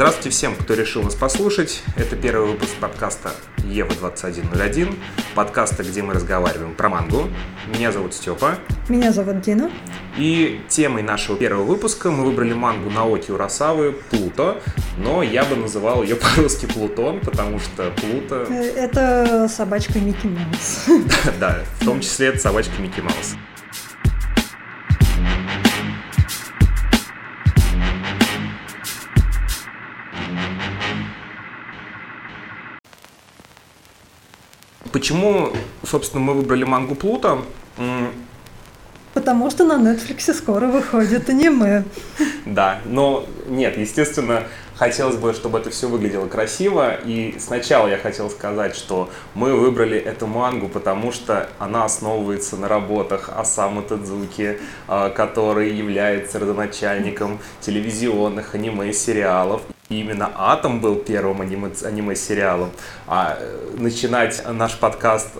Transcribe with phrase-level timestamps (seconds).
[0.00, 1.82] Здравствуйте всем, кто решил нас послушать.
[1.94, 3.32] Это первый выпуск подкаста
[3.66, 4.96] Ева 2101,
[5.34, 7.28] подкаста, где мы разговариваем про мангу.
[7.66, 8.54] Меня зовут Степа.
[8.88, 9.70] Меня зовут Дина.
[10.16, 14.62] И темой нашего первого выпуска мы выбрали мангу Наоки Урасавы «Плуто»,
[14.96, 18.46] но я бы называл ее по-русски «Плутон», потому что Плуто...
[18.48, 20.86] Э, это собачка Микки Маус.
[21.38, 23.36] Да, в том числе это собачка Микки Маус.
[35.00, 35.48] Почему,
[35.82, 37.38] собственно, мы выбрали мангу Плута?
[39.14, 41.84] Потому что на Netflix скоро выходит аниме.
[42.44, 44.42] Да, но нет, естественно,
[44.74, 46.96] хотелось бы, чтобы это все выглядело красиво.
[47.06, 52.68] И сначала я хотел сказать, что мы выбрали эту мангу, потому что она основывается на
[52.68, 59.62] работах Осамы Тадзуки, а, который является родоначальником телевизионных аниме-сериалов.
[59.90, 62.70] И именно «Атом» был первым аниме, аниме-сериалом.
[63.08, 65.30] А э, начинать наш подкаст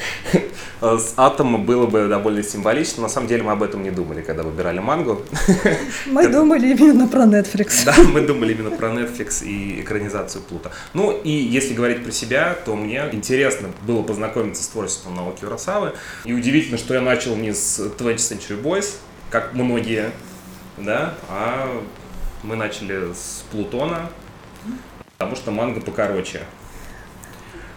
[0.80, 3.04] с «Атома» было бы довольно символично.
[3.04, 5.22] На самом деле мы об этом не думали, когда выбирали мангу.
[6.06, 7.84] Мы думали именно про Netflix.
[7.84, 10.72] Да, мы думали именно про Netflix и экранизацию Плута.
[10.92, 15.92] Ну и если говорить про себя, то мне интересно было познакомиться с творчеством Наоки Урасавы.
[16.24, 18.94] И удивительно, что я начал не с 20th Century Boys,
[19.30, 20.10] как многие,
[20.76, 21.84] да, а
[22.46, 24.08] мы начали с Плутона,
[25.18, 26.42] потому что манга покороче.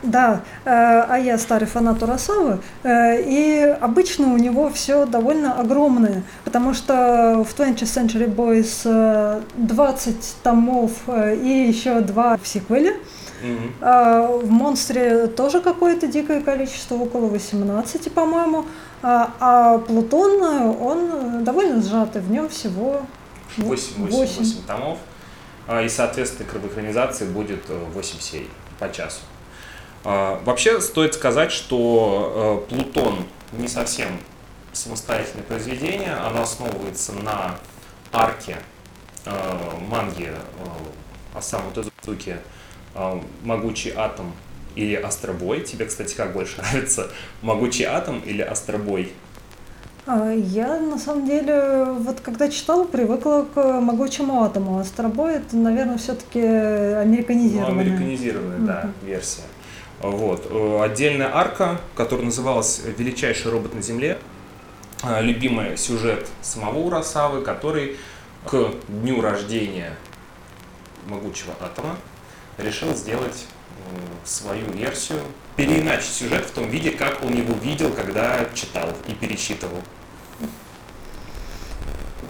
[0.01, 6.23] Да, э, а я старый фанат Урасавы, э, и обычно у него все довольно огромное,
[6.45, 12.95] потому что в 20th Century Boys 20 томов и еще два в сиквеле.
[13.41, 14.41] Mm-hmm.
[14.43, 18.65] В «Монстре» тоже какое-то дикое количество, около 18, по-моему.
[19.01, 20.41] А, а «Плутон»,
[20.81, 23.01] он довольно сжатый, в нем всего
[23.57, 24.37] 8, 8, 8.
[24.37, 24.99] 8 томов.
[25.69, 28.49] А, и, соответственно, к экранизации будет 8 э, серий
[28.79, 29.19] по часу.
[30.03, 34.19] А, вообще стоит сказать, что э, Плутон не совсем
[34.73, 37.55] самостоятельное произведение, оно основывается на
[38.11, 38.57] арке
[39.25, 39.31] э,
[39.87, 40.31] манги
[41.35, 42.37] Осаму Тезуки
[43.43, 44.33] «Могучий атом»
[44.75, 45.61] или «Астробой».
[45.61, 47.11] Тебе, кстати, как больше нравится,
[47.43, 49.13] «Могучий атом» или «Астробой»?
[50.05, 54.79] А, я, на самом деле, вот когда читала, привыкла к могучему атому.
[54.79, 57.73] Астробой это, наверное, все-таки американизированная.
[57.73, 58.65] Ну, американизированная, mm-hmm.
[58.65, 59.43] да, версия.
[60.01, 60.47] Вот.
[60.49, 64.17] Э, отдельная арка, которая называлась «Величайший робот на Земле».
[65.03, 67.97] Э, любимый сюжет самого Урасавы, который
[68.45, 69.93] к дню рождения
[71.07, 71.95] могучего атома
[72.57, 73.45] решил сделать
[74.25, 75.19] свою версию,
[75.55, 79.81] переиначить сюжет в том виде, как он его видел, когда читал и перечитывал.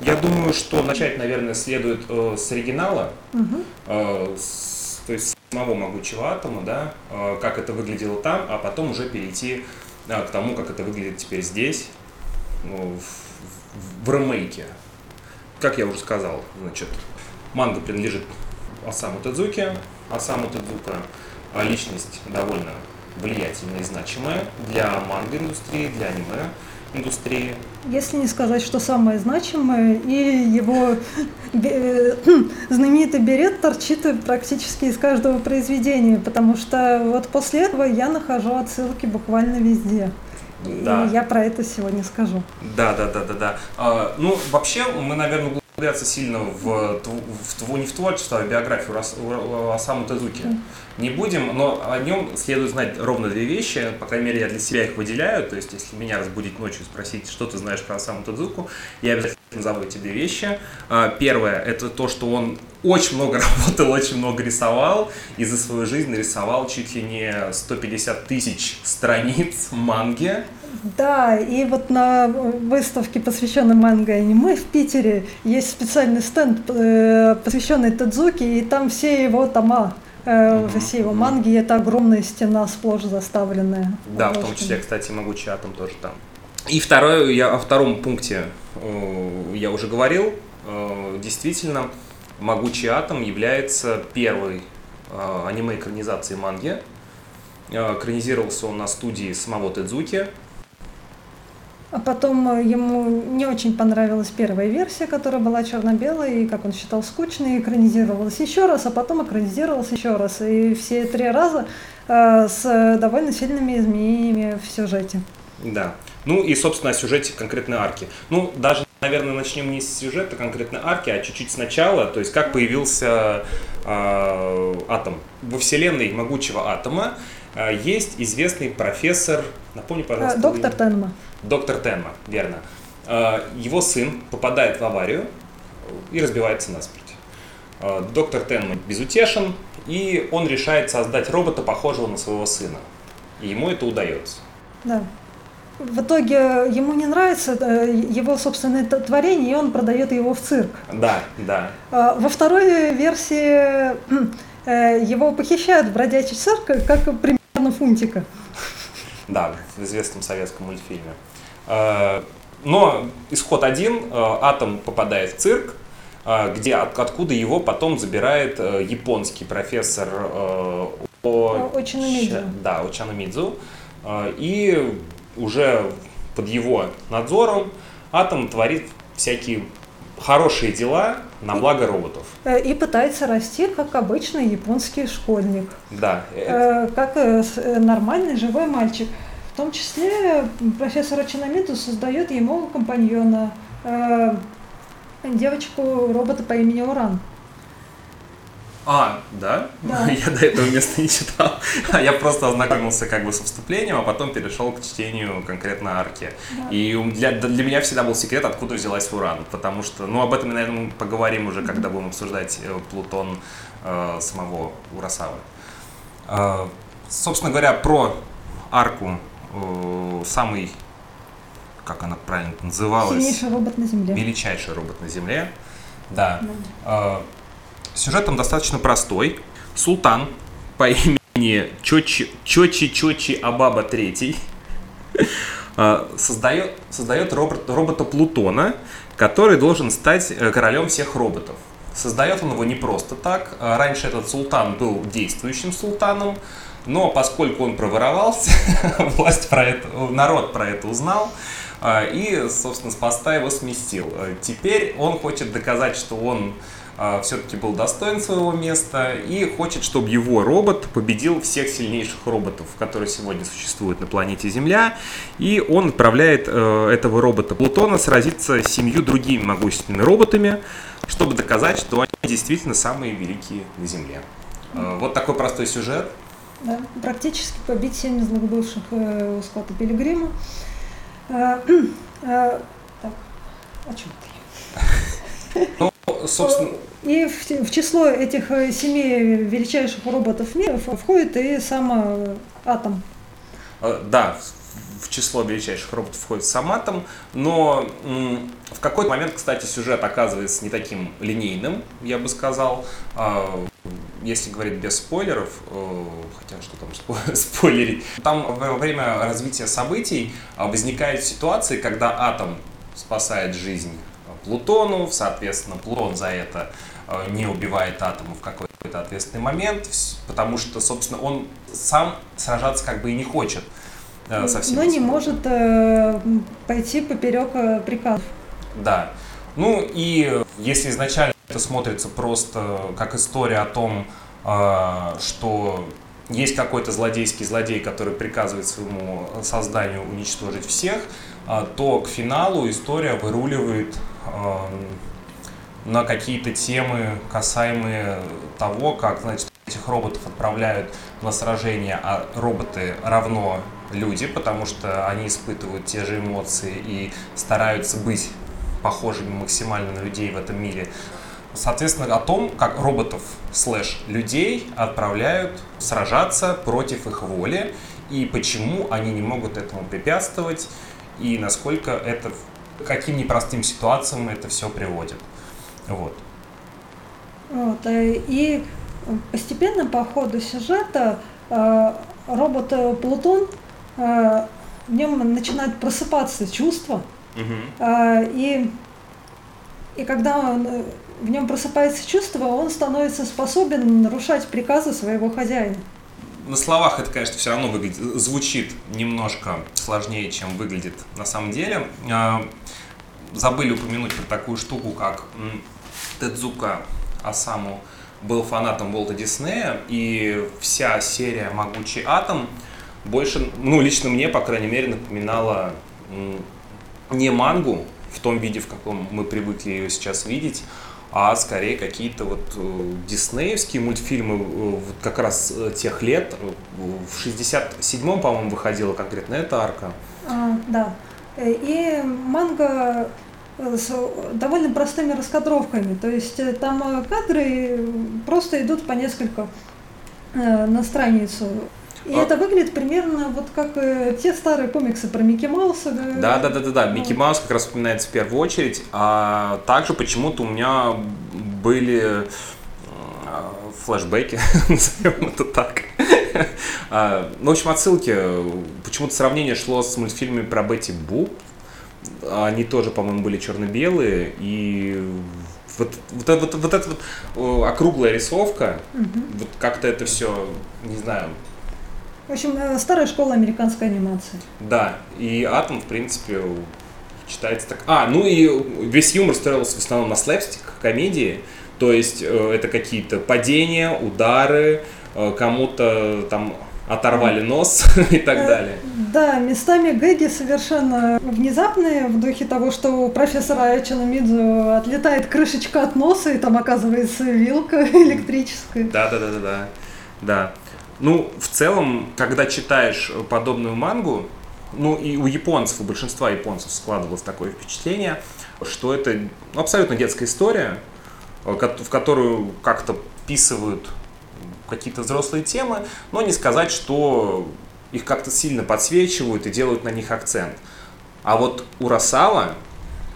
[0.01, 3.63] Я думаю, что начать, наверное, следует э, с оригинала, угу.
[3.87, 8.91] э, с, то есть самого могучего атома, да, э, как это выглядело там, а потом
[8.91, 9.65] уже перейти
[10.07, 11.89] э, к тому, как это выглядит теперь здесь,
[12.63, 14.65] ну, в, в, в ремейке.
[15.59, 16.87] Как я уже сказал, значит,
[17.53, 18.23] манга принадлежит
[18.87, 19.75] Осаму Тедзуке.
[20.09, 21.01] Осаму Тедзука а
[21.63, 22.71] личность довольно
[23.17, 26.49] влиятельная и значимая для манго-индустрии, для аниме
[26.93, 27.55] индустрии.
[27.87, 30.95] Если не сказать, что самое значимое, и его
[31.53, 32.15] э,
[32.69, 39.05] знаменитый берет торчит практически из каждого произведения, потому что вот после этого я нахожу отсылки
[39.05, 40.11] буквально везде.
[40.65, 41.05] Да.
[41.05, 42.43] И я про это сегодня скажу.
[42.75, 43.57] Да, да, да, да, да.
[43.77, 48.49] А, ну, вообще, мы, наверное, углубляться сильно в, в, в, не в творчество, а в
[48.49, 48.99] биографию
[49.73, 50.43] Осаму Тезуки.
[50.97, 54.59] Не будем, но о нем следует знать ровно две вещи, по крайней мере, я для
[54.59, 57.95] себя их выделяю, то есть, если меня разбудить ночью и спросить, что ты знаешь про
[57.95, 58.69] Осаму Тедзуку,
[59.01, 60.59] я обязательно назову эти две вещи.
[60.89, 65.85] А, первое, это то, что он очень много работал, очень много рисовал, и за свою
[65.85, 70.43] жизнь нарисовал чуть ли не 150 тысяч страниц манги,
[70.97, 77.35] да, и вот на выставке, посвященной манго и аниме в Питере, есть специальный стенд, э,
[77.43, 79.95] посвященный Тадзуки, и там все его тома
[80.25, 80.79] mm-hmm.
[80.79, 83.97] все его манги, и это огромная стена, сплошь заставленная.
[84.17, 86.11] Да, в том числе, кстати, могучий атом тоже там.
[86.67, 88.45] И второе, я о втором пункте
[88.75, 90.33] э, я уже говорил.
[91.23, 91.89] Действительно,
[92.39, 94.61] могучий атом является первой
[95.47, 96.79] аниме-экранизацией манги.
[97.71, 100.27] Экранизировался он на студии самого Тедзуки,
[101.91, 106.73] а потом э, ему не очень понравилась первая версия, которая была черно-белой, и, как он
[106.73, 110.41] считал, скучной, экранизировалась еще раз, а потом экранизировалась еще раз.
[110.41, 111.65] И все три раза
[112.07, 115.21] э, с довольно сильными изменениями в сюжете.
[115.63, 115.95] Да.
[116.25, 118.07] Ну и, собственно, о сюжете конкретной арки.
[118.29, 122.51] Ну, даже наверное, начнем не с сюжета конкретно арки, а чуть-чуть сначала, то есть как
[122.51, 123.45] появился
[123.85, 125.19] э, атом.
[125.41, 127.13] Во вселенной могучего атома
[127.55, 129.43] э, есть известный профессор,
[129.73, 130.39] напомни, пожалуйста.
[130.39, 131.13] Доктор Тенма.
[131.43, 132.57] Доктор Тенма, верно.
[133.07, 135.25] Э, его сын попадает в аварию
[136.11, 137.15] и разбивается насмерть.
[137.81, 139.55] Э, доктор Тенма безутешен,
[139.87, 142.77] и он решает создать робота, похожего на своего сына.
[143.41, 144.37] И ему это удается.
[144.83, 145.03] Да.
[145.79, 146.35] В итоге
[146.69, 150.69] ему не нравится э, его собственное творение, и он продает его в цирк.
[150.91, 151.71] Да, да.
[151.89, 153.95] Во второй версии
[154.65, 158.25] его похищают в бродячий цирк, как примерно Фунтика.
[159.29, 161.13] Да, в известном советском мультфильме.
[161.69, 162.23] Э,
[162.65, 165.75] но исход один, Атом попадает в цирк,
[166.53, 170.09] где, откуда его потом забирает японский профессор
[171.23, 171.69] о...
[171.73, 172.37] Очанамидзу.
[172.61, 173.55] Да, Очанамидзу.
[174.37, 174.99] И
[175.37, 175.89] уже
[176.35, 177.71] под его надзором
[178.11, 178.83] Атом творит
[179.15, 179.63] всякие
[180.19, 182.23] хорошие дела на благо роботов.
[182.43, 185.69] Э, и пытается расти, как обычный японский школьник.
[185.91, 186.23] Да.
[186.35, 187.43] Э, как э,
[187.79, 189.07] нормальный живой мальчик.
[189.59, 190.47] В том числе
[190.77, 193.53] профессор Чинамиту создает ему компаньона,
[195.21, 197.19] девочку-робота по имени Уран.
[198.85, 199.69] А, да?
[199.81, 200.05] да?
[200.09, 201.59] Я до этого места не читал.
[201.91, 206.31] А я просто ознакомился как бы со вступлением, а потом перешел к чтению конкретно арки.
[206.55, 206.69] Да.
[206.71, 209.43] И для, для меня всегда был секрет, откуда взялась Уран.
[209.51, 213.37] Потому что, ну, об этом, наверное, мы поговорим уже, когда будем обсуждать э, Плутон
[213.83, 215.35] э, самого Урасавы.
[216.29, 216.65] Э,
[217.09, 218.15] собственно говоря, про
[218.71, 219.17] арку э,
[220.25, 220.71] самый,
[221.85, 223.23] как она правильно называлась?
[223.23, 224.13] Сильнейший робот на Земле.
[224.13, 225.51] Величайший робот на Земле.
[226.09, 226.41] Да.
[226.85, 227.19] да.
[227.19, 227.21] Э,
[227.93, 229.39] Сюжет там достаточно простой.
[229.75, 230.27] Султан
[230.77, 234.35] по имени Чочи Чочи, Чочи Абаба III
[236.17, 238.75] создает, создает робот, робота Плутона,
[239.15, 241.55] который должен стать э, королем всех роботов.
[241.93, 243.55] Создает он его не просто так.
[243.59, 246.37] А раньше этот султан был действующим султаном,
[246.85, 248.51] но поскольку он проворовался,
[249.17, 251.31] власть про это, народ про это узнал,
[251.81, 254.11] а, и, собственно, с поста его сместил.
[254.15, 256.53] Э, теперь он хочет доказать, что он
[257.01, 262.67] а, все-таки был достоин своего места и хочет, чтобы его робот победил всех сильнейших роботов,
[262.77, 264.97] которые сегодня существуют на планете Земля.
[265.37, 270.59] И он отправляет э, этого робота Плутона сразиться с семью другими могущественными роботами,
[271.07, 274.21] чтобы доказать, что они действительно самые великие на Земле.
[274.73, 276.11] Э, вот такой простой сюжет.
[276.61, 280.29] Да, практически побить семь злых бывших э, у Скотта Пилигрима.
[281.29, 281.61] Э,
[282.23, 282.59] э,
[283.01, 283.11] так,
[283.87, 284.09] о чем
[285.53, 285.69] ты?
[285.79, 285.91] Ну,
[286.27, 286.71] собственно,
[287.03, 289.03] и в, в число этих э, семи
[289.45, 293.01] величайших роботов мира входит и сам э, атом.
[293.81, 294.37] Э, да,
[295.01, 297.03] в число величайших роботов входит сам атом,
[297.33, 302.85] но в какой-то момент, кстати, сюжет оказывается не таким линейным, я бы сказал.
[303.83, 303.89] А,
[304.23, 305.49] если говорить без спойлеров,
[306.37, 306.89] хотя что там
[307.35, 312.57] спойлерить, там во время развития событий возникает ситуация, когда атом
[312.95, 313.91] спасает жизнь
[314.43, 316.71] Плутону, соответственно, Плутон за это
[317.07, 319.89] э, не убивает атома в какой-то ответственный момент,
[320.27, 323.63] потому что, собственно, он сам сражаться как бы и не хочет
[324.29, 324.77] э, со всеми.
[324.77, 326.19] Но не может э,
[326.67, 328.23] пойти поперек э, приказов.
[328.83, 329.11] Да.
[329.55, 334.05] Ну и если изначально это смотрится просто как история о том,
[334.45, 335.89] э, что
[336.29, 341.01] есть какой-то злодейский злодей, который приказывает своему созданию уничтожить всех,
[341.47, 343.97] э, то к финалу история выруливает
[345.85, 348.21] на какие-то темы, касаемые
[348.59, 355.27] того, как, значит, этих роботов отправляют на сражение, а роботы равно люди, потому что они
[355.27, 358.29] испытывают те же эмоции и стараются быть
[358.83, 360.87] похожими максимально на людей в этом мире.
[361.53, 367.73] Соответственно, о том, как роботов слэш людей отправляют сражаться против их воли
[368.09, 370.69] и почему они не могут этому препятствовать
[371.19, 372.31] и насколько это
[372.85, 375.17] каким непростым ситуациям это все приводит.
[375.87, 376.15] Вот.
[377.49, 378.63] Вот, э, и
[379.31, 381.93] постепенно по ходу сюжета э,
[382.27, 383.47] робот э, Плутон,
[383.97, 384.47] в
[384.87, 387.01] нем начинают просыпаться чувства,
[387.35, 387.85] угу.
[388.31, 388.71] и,
[389.97, 390.85] и когда он,
[391.21, 395.75] в нем просыпается чувство, он становится способен нарушать приказы своего хозяина.
[396.47, 401.87] На словах это, конечно, все равно выглядит, звучит немножко сложнее, чем выглядит на самом деле.
[403.33, 405.25] Забыли упомянуть про такую штуку, как
[406.19, 406.81] Тедзука
[407.23, 407.79] Асаму
[408.23, 412.47] был фанатом Волта Диснея, и вся серия «Могучий атом»
[413.05, 415.73] больше, ну, лично мне, по крайней мере, напоминала
[417.11, 420.63] не мангу, в том виде, в каком мы привыкли ее сейчас видеть,
[421.11, 426.35] а скорее какие-то вот э, диснеевские мультфильмы э, вот как раз э, тех лет.
[426.77, 429.91] В 67-м, по-моему, выходила конкретно эта арка.
[430.27, 430.93] А, да.
[431.37, 433.09] И манга
[433.57, 433.91] с
[434.33, 435.95] довольно простыми раскадровками.
[435.95, 437.87] То есть там кадры
[438.25, 439.47] просто идут по несколько
[440.33, 441.47] на страницу.
[442.05, 442.23] И а...
[442.23, 445.91] это выглядит примерно вот как э, те старые комиксы про Микки Мауса.
[445.91, 446.85] Да, да, да, да, да.
[446.87, 448.83] Микки Маус как раз вспоминается в первую очередь.
[448.91, 450.95] А также почему-то у меня
[451.63, 452.27] были
[453.89, 454.39] флешбеки,
[454.69, 455.83] назовем это так.
[456.89, 458.15] а, ну, в общем, отсылки.
[458.83, 461.29] Почему-то сравнение шло с мультфильмами про Бетти Бу.
[462.29, 464.33] Они тоже, по-моему, были черно-белые.
[464.39, 465.03] И
[465.77, 466.89] вот, вот, вот, вот эта
[467.35, 469.19] вот округлая рисовка, угу.
[469.39, 470.47] вот как-то это все,
[470.83, 471.29] не знаю,
[472.29, 474.39] в общем, э, старая школа американской анимации.
[474.59, 476.39] Да, и Атом, в принципе,
[477.27, 477.79] читается так.
[477.87, 478.47] А, ну и
[478.85, 481.41] весь юмор строился в основном на слэпстик, комедии.
[481.79, 484.83] То есть э, это какие-то падения, удары,
[485.15, 486.55] э, кому-то там
[486.87, 488.77] оторвали нос и так далее.
[489.11, 495.95] Да, местами гэги совершенно внезапные, в духе того, что у профессора Эчинамидзу отлетает крышечка от
[495.95, 498.83] носа, и там оказывается вилка электрическая.
[498.83, 499.67] Да, да, да, да, да.
[500.21, 500.53] Да.
[500.99, 504.27] Ну, в целом, когда читаешь подобную мангу,
[504.73, 508.21] ну и у японцев, у большинства японцев складывалось такое впечатление,
[508.61, 510.79] что это абсолютно детская история,
[511.45, 513.89] э, в которую как-то вписывают
[514.69, 517.47] какие-то взрослые темы, но не сказать, что
[517.91, 520.55] их как-то сильно подсвечивают и делают на них акцент.
[521.23, 522.55] А вот у Урасава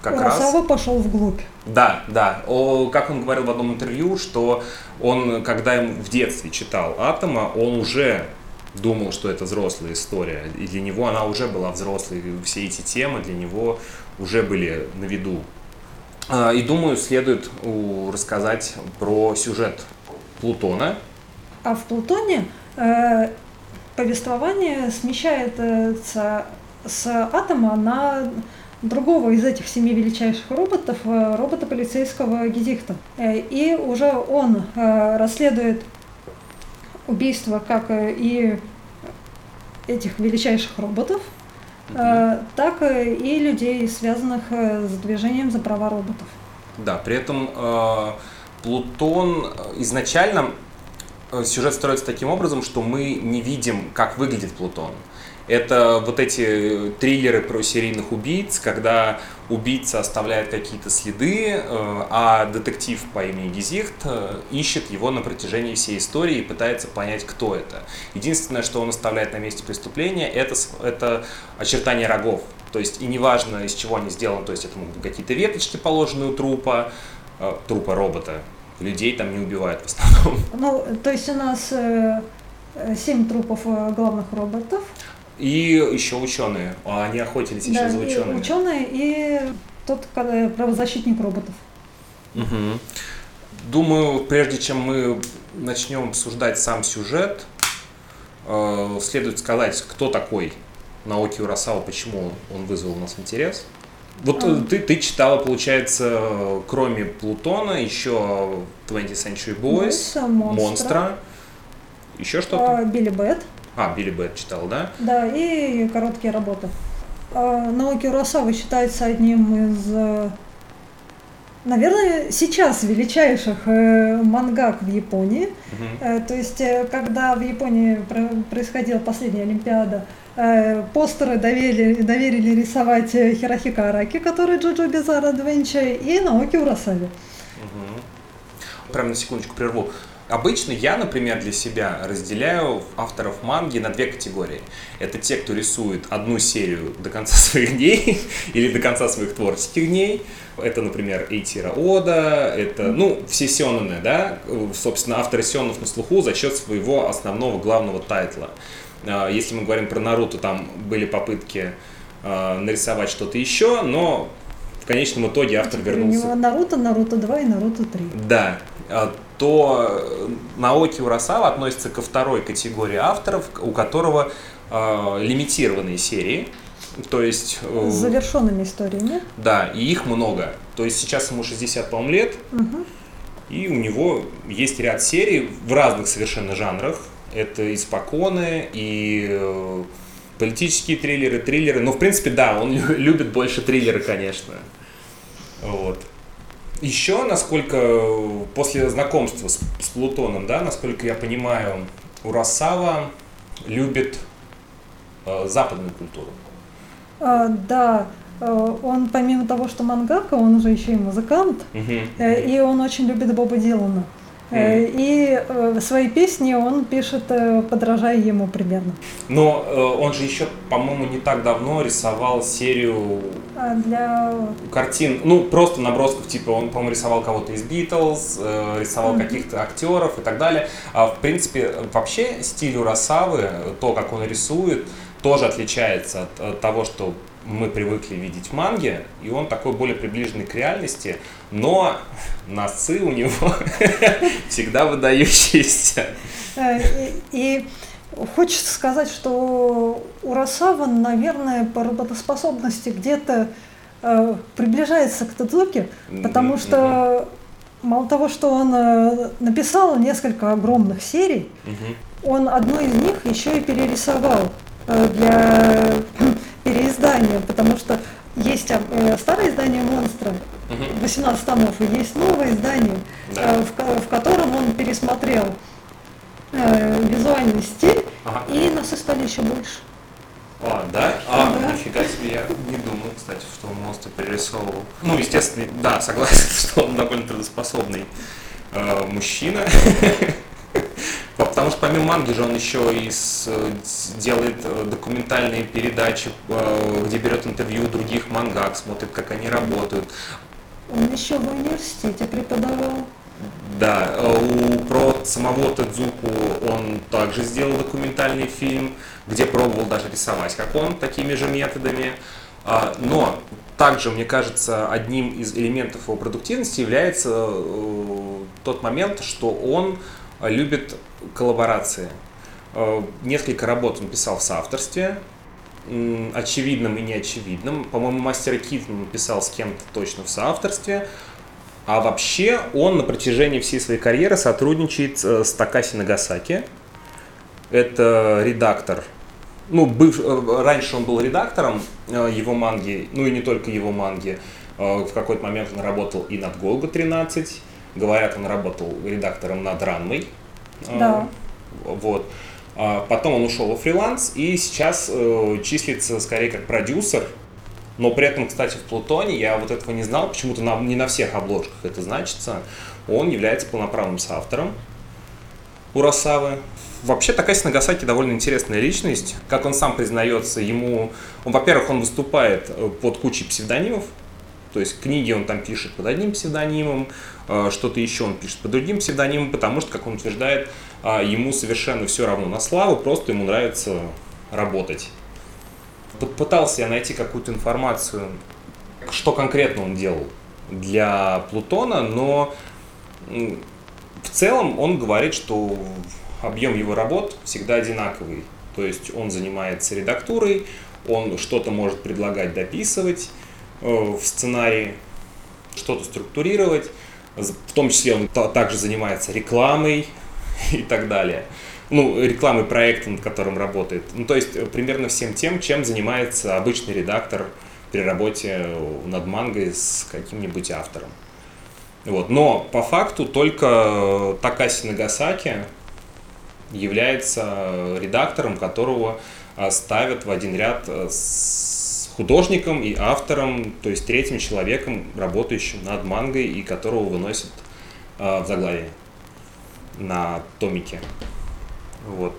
[0.04, 0.68] как Урасава раз...
[0.68, 1.40] пошел вглубь.
[1.66, 2.44] Да, да.
[2.46, 4.62] О, как он говорил в одном интервью, что
[5.02, 8.26] он, когда ему в детстве читал «Атома», он уже
[8.76, 10.44] думал, что это взрослая история.
[10.60, 12.22] И для него она уже была взрослой.
[12.44, 13.80] Все эти темы для него
[14.20, 15.40] уже были на виду.
[16.28, 17.50] А, и думаю, следует
[18.12, 19.86] рассказать про сюжет
[20.42, 20.98] Плутона.
[21.64, 22.46] А в Плутоне
[22.76, 23.30] э,
[23.96, 25.96] повествование смещается
[26.86, 28.30] с атома на
[28.84, 32.96] другого из этих семи величайших роботов, э, робота полицейского Гизихта.
[33.18, 35.84] Э, и уже он э, расследует
[37.08, 38.60] убийство, как и
[39.88, 41.22] этих величайших роботов,
[42.56, 46.26] так и людей, связанных с движением за права роботов.
[46.78, 47.50] Да, при этом
[48.64, 49.48] Плутон
[49.80, 50.52] изначально
[51.44, 54.92] сюжет строится таким образом, что мы не видим, как выглядит Плутон.
[55.48, 59.20] Это вот эти триллеры про серийных убийц, когда
[59.50, 61.62] убийца оставляет какие-то следы, э,
[62.10, 67.26] а детектив по имени Гизихт э, ищет его на протяжении всей истории и пытается понять,
[67.26, 67.84] кто это.
[68.14, 71.26] Единственное, что он оставляет на месте преступления, это, это
[71.58, 72.42] очертания рогов.
[72.72, 75.76] То есть и неважно, из чего они сделаны, то есть это могут быть какие-то веточки,
[75.76, 76.94] положенные у трупа,
[77.40, 78.42] э, трупа робота.
[78.80, 80.40] Людей там не убивают в основном.
[80.54, 82.22] Ну, то есть у нас э,
[82.96, 84.84] семь трупов главных роботов.
[85.40, 86.76] И еще ученые.
[86.86, 88.38] А они охотились еще да, за учеными.
[88.38, 89.40] И ученые и
[89.86, 90.06] тот
[90.56, 91.54] правозащитник роботов.
[92.36, 92.80] Угу.
[93.72, 95.22] Думаю, прежде чем мы
[95.56, 97.46] начнем обсуждать сам сюжет,
[98.48, 100.54] э, следует сказать, кто такой
[101.06, 103.66] Наоки Урасава, почему он вызвал у нас интерес.
[104.24, 104.62] Вот а.
[104.62, 111.18] ты, ты читала, получается, кроме Плутона, еще 20th Century Boys, Монстра, Монстра
[112.20, 112.78] еще что-то?
[112.78, 113.44] А, Billy Bat.
[113.76, 114.92] А, Billy Bat читал, да?
[115.00, 116.70] Да, и короткие работы.
[117.34, 119.88] А, Наоки Урасава считается одним из,
[121.66, 125.50] наверное, сейчас величайших э, мангак в Японии.
[125.72, 126.22] Угу.
[126.28, 128.00] То есть, э, когда в Японии
[128.52, 130.06] происходила последняя Олимпиада,
[130.94, 137.06] постеры доверили, доверили рисовать Хирохика Араки, который Джоджо Бизар Адвенча, и Наоки Урасаве.
[137.06, 138.94] Угу.
[138.94, 139.90] Прям на секундочку прерву.
[140.34, 144.62] Обычно я, например, для себя разделяю авторов манги на две категории.
[144.98, 148.20] Это те, кто рисует одну серию до конца своих дней
[148.56, 150.24] или до конца своих творческих дней.
[150.58, 154.40] Это, например, Эйтира Ода, это, ну, все сёнэны, да,
[154.74, 158.50] собственно, авторы сёнов на слуху за счет своего основного главного тайтла.
[159.06, 161.74] А, если мы говорим про Наруто, там были попытки
[162.24, 164.30] а, нарисовать что-то еще, но
[164.82, 166.22] в конечном итоге автор вернулся.
[166.22, 168.02] У него Наруто, Наруто 2 и Наруто 3.
[168.28, 168.58] Да,
[168.90, 174.32] а, то Наоки Урасава относится ко второй категории авторов, у которого
[174.70, 176.48] э, лимитированные серии.
[177.10, 177.60] То есть...
[177.64, 179.22] Э, С завершенными историями.
[179.38, 180.54] Да, и их много.
[180.76, 182.86] То есть сейчас ему 60, по лет, угу.
[183.50, 187.00] и у него есть ряд серий в разных совершенно жанрах.
[187.34, 189.84] Это испоконы, и э,
[190.38, 191.80] политические триллеры, триллеры.
[191.80, 194.54] Но, в принципе, да, он любит больше триллеры, конечно.
[195.62, 196.00] Вот.
[196.84, 197.78] Еще, насколько
[198.56, 201.86] после знакомства с, с Плутоном, да, насколько я понимаю,
[202.26, 203.06] Урасава
[203.66, 204.20] любит
[205.26, 206.28] э, западную культуру.
[207.22, 208.08] А, да,
[208.42, 212.22] э, он помимо того, что мангака, он же еще и музыкант, Угу.
[212.22, 214.00] и он очень любит Боба Дилана.
[214.00, 214.23] Э,
[214.56, 218.94] И э, свои песни он пишет, э, подражая ему примерно.
[219.30, 223.22] Но э, он же еще, по-моему, не так давно рисовал серию
[223.56, 224.34] А для...
[224.72, 229.22] картин, ну, просто набросков, типа, он, по-моему, рисовал кого-то из Битлз, э, рисовал Мгм.
[229.24, 230.68] каких-то актеров и так далее.
[230.94, 234.86] А, в принципе, вообще стиль Урасавы, то, как он рисует,
[235.22, 237.14] тоже отличается от, от того, что
[237.46, 241.18] мы привыкли видеть в манге, и он такой более приближенный к реальности,
[241.54, 241.98] но
[242.48, 243.54] носы у него
[244.50, 246.08] всегда выдающиеся.
[246.58, 247.68] И, и
[248.36, 253.50] хочется сказать, что Урасава, наверное, по работоспособности где-то
[254.02, 255.90] э, приближается к Тадзуке,
[256.24, 257.30] потому что
[257.84, 261.50] мало того, что он э, написал несколько огромных серий,
[262.24, 264.52] он одну из них еще и перерисовал
[264.88, 265.94] э, для
[266.64, 268.00] переиздания, потому что
[268.36, 268.72] есть
[269.20, 270.34] старое издание «Монстра».
[271.02, 272.98] 18 томов, и есть новое издание,
[273.34, 273.56] Да.
[273.56, 275.54] э, в, в котором он пересмотрел
[276.52, 278.44] э, визуальный стиль, Ага.
[278.52, 279.80] и носы стали еще больше.
[280.62, 281.16] А, да?
[281.28, 281.72] А, Да.
[281.74, 284.84] нифига себе, я не думал, кстати, что он монстр перерисовывал.
[285.02, 288.06] Ну, естественно, да, согласен, что он довольно трудоспособный
[288.72, 289.62] э, мужчина.
[291.38, 293.50] Потому что помимо манги же он еще и с-
[293.84, 300.06] с- делает э, документальные передачи, э, где берет интервью других мангак, смотрит, как они работают.
[300.94, 303.08] Он еще в университете преподавал.
[303.80, 306.28] Да, э, у, про самого Тедзуку
[306.70, 308.94] он также сделал документальный фильм,
[309.28, 312.14] где пробовал даже рисовать, как он, такими же методами.
[312.64, 313.40] А, Но
[313.78, 319.98] также, мне кажется, одним из элементов его продуктивности является э, тот момент, что он
[320.42, 320.96] любит
[321.34, 322.10] коллаборации.
[322.76, 325.18] Э, Несколько работ он писал в соавторстве,
[326.34, 327.84] очевидным и неочевидным.
[327.86, 331.08] По-моему, мастера Китон писал с кем-то точно в соавторстве.
[331.86, 336.64] А вообще он на протяжении всей своей карьеры сотрудничает э, с Такаси Нагасаки.
[337.72, 339.04] Это редактор.
[339.70, 343.92] Ну, быв- э, раньше он был редактором э, его манги, ну и не только его
[343.92, 344.40] манги.
[344.78, 347.62] В какой-то момент он работал и над Голго 13.
[347.96, 350.28] Говорят, он работал редактором над Ранмой.
[350.98, 351.28] Да.
[351.86, 352.26] Вот.
[352.76, 357.28] А Потом он ушел во фриланс и сейчас э, числится скорее как продюсер.
[358.00, 361.08] Но при этом, кстати, в Плутоне, я вот этого не знал, почему-то на- не на
[361.08, 362.64] всех обложках это значится,
[363.08, 364.74] он является полноправным соавтором
[365.94, 366.58] Урасавы.
[367.04, 369.36] Вообще Такаси Нагасаки довольно интересная личность.
[369.50, 371.12] Как он сам признается, ему,
[371.44, 374.06] во-первых, он выступает э, под кучей псевдонимов,
[374.74, 377.08] то есть книги он там пишет под одним псевдонимом,
[377.48, 380.70] что-то еще он пишет под другим псевдонимом, потому что, как он утверждает,
[381.04, 384.00] а, ему совершенно все равно на славу, просто ему нравится
[384.52, 385.10] работать.
[386.38, 388.30] Пытался я найти какую-то информацию,
[389.12, 390.28] что конкретно он делал
[390.72, 392.56] для Плутона, но
[393.28, 395.78] в целом он говорит, что
[396.42, 398.44] объем его работ всегда одинаковый.
[398.76, 400.66] То есть он занимается редактурой,
[401.08, 403.30] он что-то может предлагать дописывать
[403.82, 404.94] э, в сценарии,
[405.76, 406.90] что-то структурировать.
[407.36, 410.08] В том числе он та- также занимается рекламой
[410.72, 411.46] и так далее.
[411.90, 414.04] Ну, рекламой проекта, над которым работает.
[414.16, 417.46] Ну, то есть э, примерно всем тем, чем занимается обычный редактор
[417.92, 421.10] при работе э, над мангой с каким-нибудь автором.
[422.06, 422.30] Вот.
[422.30, 425.58] Но по факту только Такаси Нагасаки
[426.72, 429.20] является редактором, которого
[429.70, 431.73] ставят в один ряд с
[432.16, 437.52] художником и автором, то есть третьим человеком, работающим над мангой и которого выносят
[438.20, 438.90] а, в заглавие
[439.98, 441.00] на томике.
[442.08, 442.36] Вот.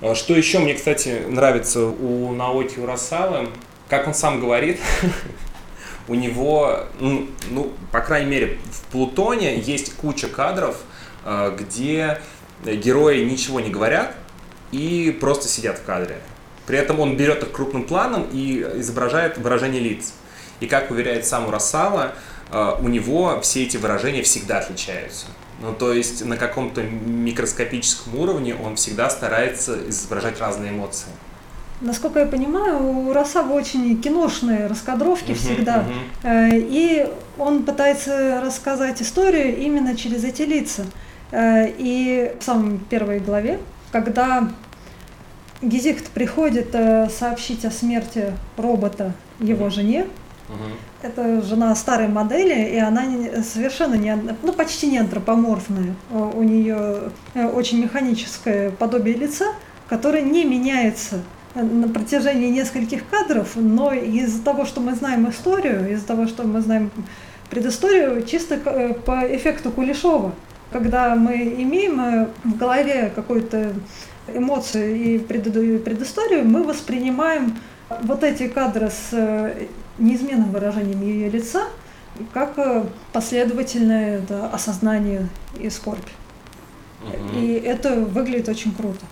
[0.00, 3.48] А Что еще мне, кстати, нравится у Наоки Урасавы,
[3.88, 4.80] как он сам говорит,
[6.08, 10.76] у него, ну, ну, по крайней мере, в Плутоне есть куча кадров,
[11.24, 12.20] э, где
[12.64, 14.14] герои ничего не говорят
[14.72, 16.18] и просто сидят в кадре.
[16.66, 20.12] При этом он берет их крупным планом и изображает выражение лиц.
[20.60, 22.12] И как уверяет сам Урасава,
[22.52, 25.26] э, у него все эти выражения всегда отличаются.
[25.60, 31.08] Ну, то есть на каком-то микроскопическом уровне он всегда старается изображать разные эмоции.
[31.80, 35.84] Насколько я понимаю, у Росавы очень киношные раскадровки Мгм, всегда.
[36.22, 40.84] Э, И он пытается рассказать историю именно через эти лица.
[41.32, 43.58] Э, И в самой первой главе,
[43.90, 44.48] когда
[45.62, 50.06] Гизикт приходит э, сообщить о смерти робота его жене,
[51.02, 53.04] Это жена старой модели, и она
[53.42, 55.94] совершенно не, ну почти не антропоморфная.
[56.10, 59.46] У нее э, очень механическое подобие лица,
[59.88, 61.22] которое не меняется
[61.54, 66.60] на протяжении нескольких кадров, но из-за того, что мы знаем историю, из-за того, что мы
[66.60, 66.90] знаем
[67.50, 70.32] предысторию, чисто э, по эффекту Кулешова,
[70.70, 73.74] когда мы имеем э, в голове какую-то
[74.28, 77.58] эмоцию и предысторию, мы воспринимаем
[78.02, 79.66] вот эти кадры с э,
[79.98, 81.68] неизменным выражением ее лица
[82.32, 82.56] как
[83.12, 86.00] последовательное да, осознание и скорбь.
[87.02, 87.38] Угу.
[87.38, 89.04] И это выглядит очень круто.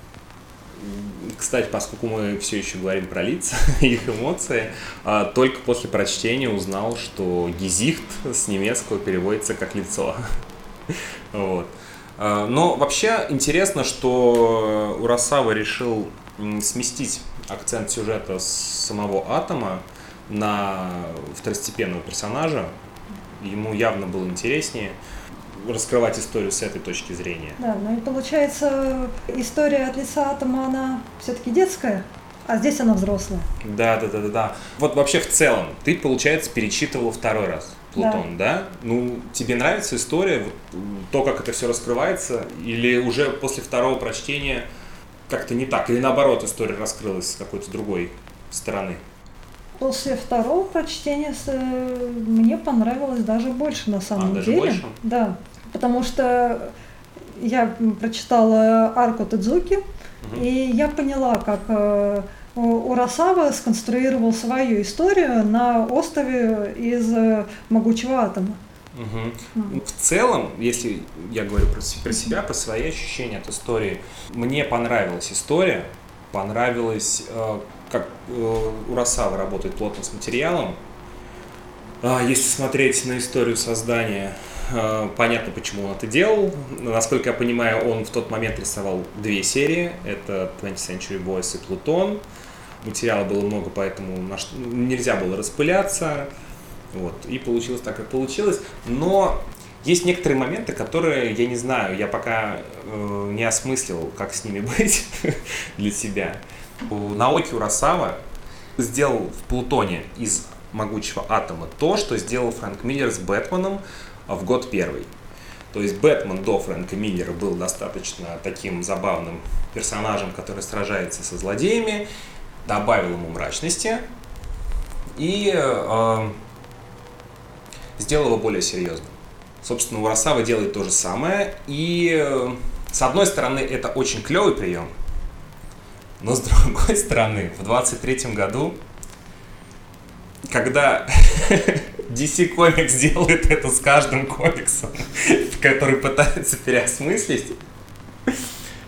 [1.36, 4.70] Кстати, поскольку мы все еще говорим про лица их эмоции,
[5.04, 10.16] а, только после прочтения узнал, что Гизихт с немецкого переводится как лицо.
[11.32, 11.68] Вот.
[12.22, 16.06] А, но вообще интересно, что Урасава решил
[16.60, 19.80] сместить акцент сюжета с самого атома
[20.28, 20.90] на
[21.34, 22.66] второстепенного персонажа.
[23.42, 24.92] Ему явно было интереснее
[25.66, 27.52] раскрывать историю с этой точки зрения.
[27.58, 32.04] Да, ну и получается, история от лица атома, она все-таки детская,
[32.46, 33.40] а здесь она взрослая.
[33.64, 34.56] Да, да, да, да, да.
[34.78, 38.54] Вот вообще в целом, ты, получается, перечитывал второй раз Плутон, да?
[38.54, 38.64] да?
[38.82, 40.52] Ну, тебе нравится история, вот,
[41.10, 44.64] то, как это все раскрывается, или уже после второго прочтения
[45.28, 48.10] как-то не так, или наоборот, история раскрылась с какой-то другой
[48.50, 48.96] стороны?
[49.78, 54.46] После второго прочтения э, мне понравилось даже больше на самом а, деле.
[54.46, 54.84] Даже больше?
[55.02, 55.36] Да
[55.72, 56.70] потому что
[57.40, 60.42] я прочитала арку Тедзуки, угу.
[60.42, 62.22] и я поняла, как э,
[62.54, 68.56] Урасава сконструировал свою историю на острове из э, могучего атома.
[68.98, 69.62] Угу.
[69.62, 69.84] Mm.
[69.86, 74.00] В целом, если я говорю про, про себя, про свои ощущения от истории,
[74.34, 75.84] мне понравилась история,
[76.32, 77.60] понравилось, э,
[77.90, 80.74] как э, Урасава работает плотно с материалом.
[82.02, 84.34] Э, если смотреть на историю создания
[84.72, 86.52] Э, понятно, почему он это делал.
[86.78, 89.92] Насколько я понимаю, он в тот момент рисовал две серии.
[90.04, 92.20] Это 20th Century Boys и Плутон.
[92.84, 94.16] Материала было много, поэтому
[94.56, 96.28] нельзя было распыляться.
[96.94, 97.14] Вот.
[97.26, 98.60] И получилось так, как получилось.
[98.86, 99.40] Но
[99.84, 104.60] есть некоторые моменты, которые, я не знаю, я пока э, не осмыслил, как с ними
[104.78, 105.06] быть
[105.76, 106.36] для себя.
[106.90, 108.16] Наоки Урасава
[108.78, 113.80] сделал в Плутоне из могучего атома то, что сделал Фрэнк Миллер с Бэтменом
[114.26, 115.04] в год первый.
[115.72, 119.40] То есть Бэтмен до Фрэнка Миллера был достаточно таким забавным
[119.72, 122.08] персонажем, который сражается со злодеями,
[122.66, 123.98] добавил ему мрачности
[125.16, 126.28] и э,
[127.98, 129.10] сделал его более серьезным.
[129.62, 132.50] Собственно, Урасава делает то же самое, и э,
[132.92, 134.88] с одной стороны это очень клевый прием,
[136.22, 138.74] но с другой стороны, в 23 году,
[140.50, 141.06] когда
[142.10, 144.90] DC Comics делает это с каждым комиксом,
[145.62, 147.52] который пытается переосмыслить.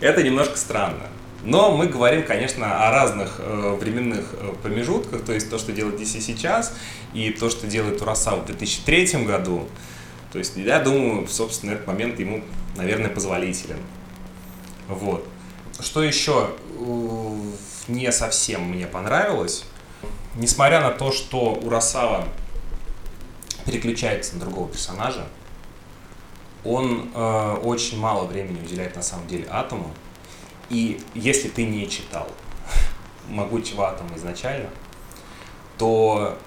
[0.00, 1.11] Это немножко странно.
[1.44, 6.00] Но мы говорим, конечно, о разных э, временных э, промежутках, то есть то, что делает
[6.00, 6.72] DC сейчас,
[7.14, 9.66] и то, что делает Урасава в 2003 году.
[10.32, 12.42] То есть я думаю, собственно, этот момент ему,
[12.76, 13.78] наверное, позволителен.
[14.86, 15.26] Вот.
[15.80, 17.36] Что еще э,
[17.88, 19.64] не совсем мне понравилось,
[20.36, 22.28] несмотря на то, что Урасава
[23.64, 25.26] переключается на другого персонажа.
[26.64, 29.90] Он э, очень мало времени уделяет на самом деле атому.
[30.72, 32.26] И если ты не читал
[33.28, 34.70] могучего атома изначально,
[35.76, 36.38] то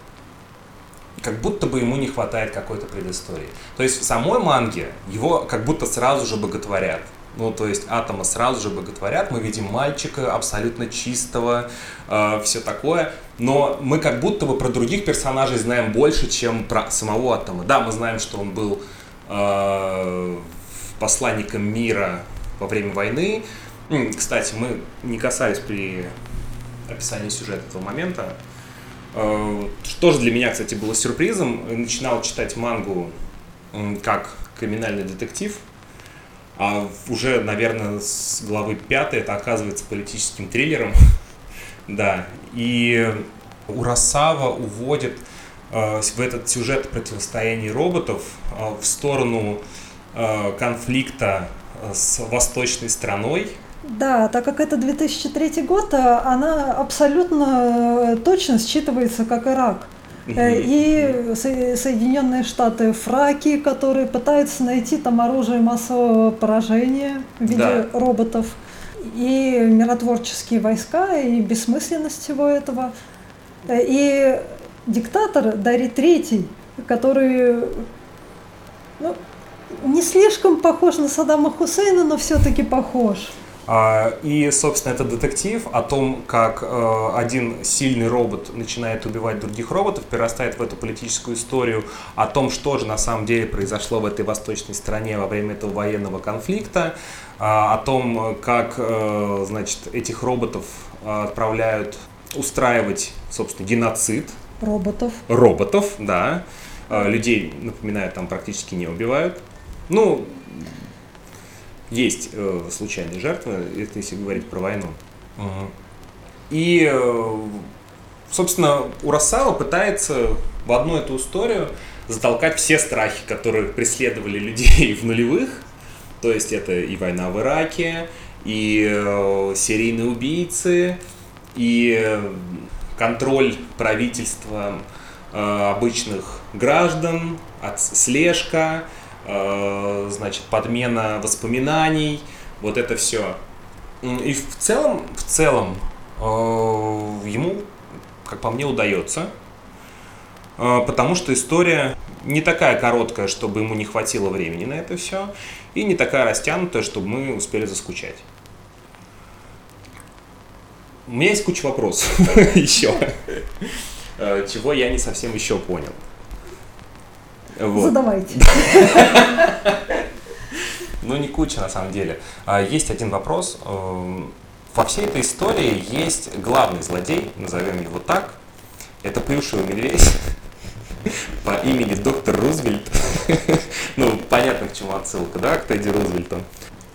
[1.21, 3.47] как будто бы ему не хватает какой-то предыстории.
[3.77, 7.01] То есть в самой манге его как будто сразу же боготворят.
[7.37, 11.69] Ну, то есть атома сразу же боготворят, мы видим мальчика абсолютно чистого,
[12.07, 16.89] э, все такое, но мы как будто бы про других персонажей знаем больше, чем про
[16.89, 17.65] самого атома.
[17.65, 18.81] Да, мы знаем, что он был
[19.27, 20.37] э,
[20.99, 22.23] посланником мира
[22.59, 23.43] во время войны.
[24.17, 26.05] Кстати, мы не касались при
[26.89, 28.35] описании сюжета этого момента.
[29.13, 31.81] Э, что же для меня, кстати, было сюрпризом.
[31.81, 33.11] Начинал читать мангу
[34.03, 35.57] как криминальный детектив–
[36.57, 40.93] а уже, наверное, с главы 5 это оказывается политическим триллером.
[41.87, 42.27] да.
[42.53, 43.13] И
[43.67, 45.17] Урасава уводит
[45.71, 48.21] э, в этот сюжет противостояния роботов
[48.57, 49.61] э, в сторону
[50.57, 51.49] конфликта
[51.93, 53.51] с восточной страной.
[53.89, 59.87] Да, так как это 2003 год, э, она абсолютно э, точно считывается как Ирак.
[60.27, 67.85] Э, и Соединенные Штаты фраки, которые пытаются найти там оружие массового поражения в виде да.
[67.93, 68.47] роботов,
[69.15, 72.91] и миротворческие войска, и бессмысленность всего этого.
[73.69, 74.39] И
[74.87, 76.47] диктатор Дарий Третий,
[76.87, 77.65] который
[78.99, 79.15] ну,
[79.83, 83.29] не слишком похож на Саддама Хусейна, но все-таки похож.
[83.67, 89.71] А, и, собственно, это детектив о том, как э, один сильный робот начинает убивать других
[89.71, 91.83] роботов, перерастает в эту политическую историю
[92.15, 95.73] о том, что же на самом деле произошло в этой восточной стране во время этого
[95.73, 96.95] военного конфликта,
[97.39, 100.65] а, о том, как, э, значит, этих роботов
[101.03, 101.97] отправляют
[102.35, 104.29] устраивать, собственно, геноцид.
[104.61, 105.13] Роботов.
[105.27, 106.43] Роботов, да.
[106.89, 109.41] Людей, напоминаю, там практически не убивают.
[109.89, 110.25] Ну,
[111.91, 114.87] есть э, случайные жертвы, это если говорить про войну.
[115.37, 115.71] Угу.
[116.51, 117.35] И, э,
[118.31, 120.29] собственно, Урасава пытается
[120.65, 121.69] в одну эту историю
[122.07, 125.49] затолкать все страхи, которые преследовали людей в нулевых.
[126.21, 128.09] То есть это и война в Ираке,
[128.45, 130.97] и э, серийные убийцы,
[131.55, 132.31] и э,
[132.97, 134.79] контроль правительства
[135.33, 138.85] э, обычных граждан, от, слежка,
[139.25, 142.21] значит, подмена воспоминаний,
[142.61, 143.35] вот это все.
[144.01, 145.77] И в целом, в целом
[146.19, 147.61] э, ему,
[148.25, 149.29] как по мне, удается,
[150.57, 155.33] э, потому что история не такая короткая, чтобы ему не хватило времени на это все,
[155.73, 158.17] и не такая растянутая, чтобы мы успели заскучать.
[161.07, 162.19] У меня есть куча вопросов
[162.55, 162.93] еще,
[164.17, 165.93] э, чего я не совсем еще понял.
[167.59, 167.83] Вот.
[167.83, 168.39] Задавайте.
[171.07, 172.19] Ну, не куча, на самом деле.
[172.47, 173.59] А, есть один вопрос.
[173.63, 174.33] Эм,
[174.73, 178.33] во всей этой истории есть главный злодей, назовем его так.
[179.03, 180.03] Это плюшевый медведь
[181.45, 182.89] по имени доктор Рузвельт.
[183.97, 186.37] ну, понятно, к чему отсылка, да, к Тедди Рузвельту.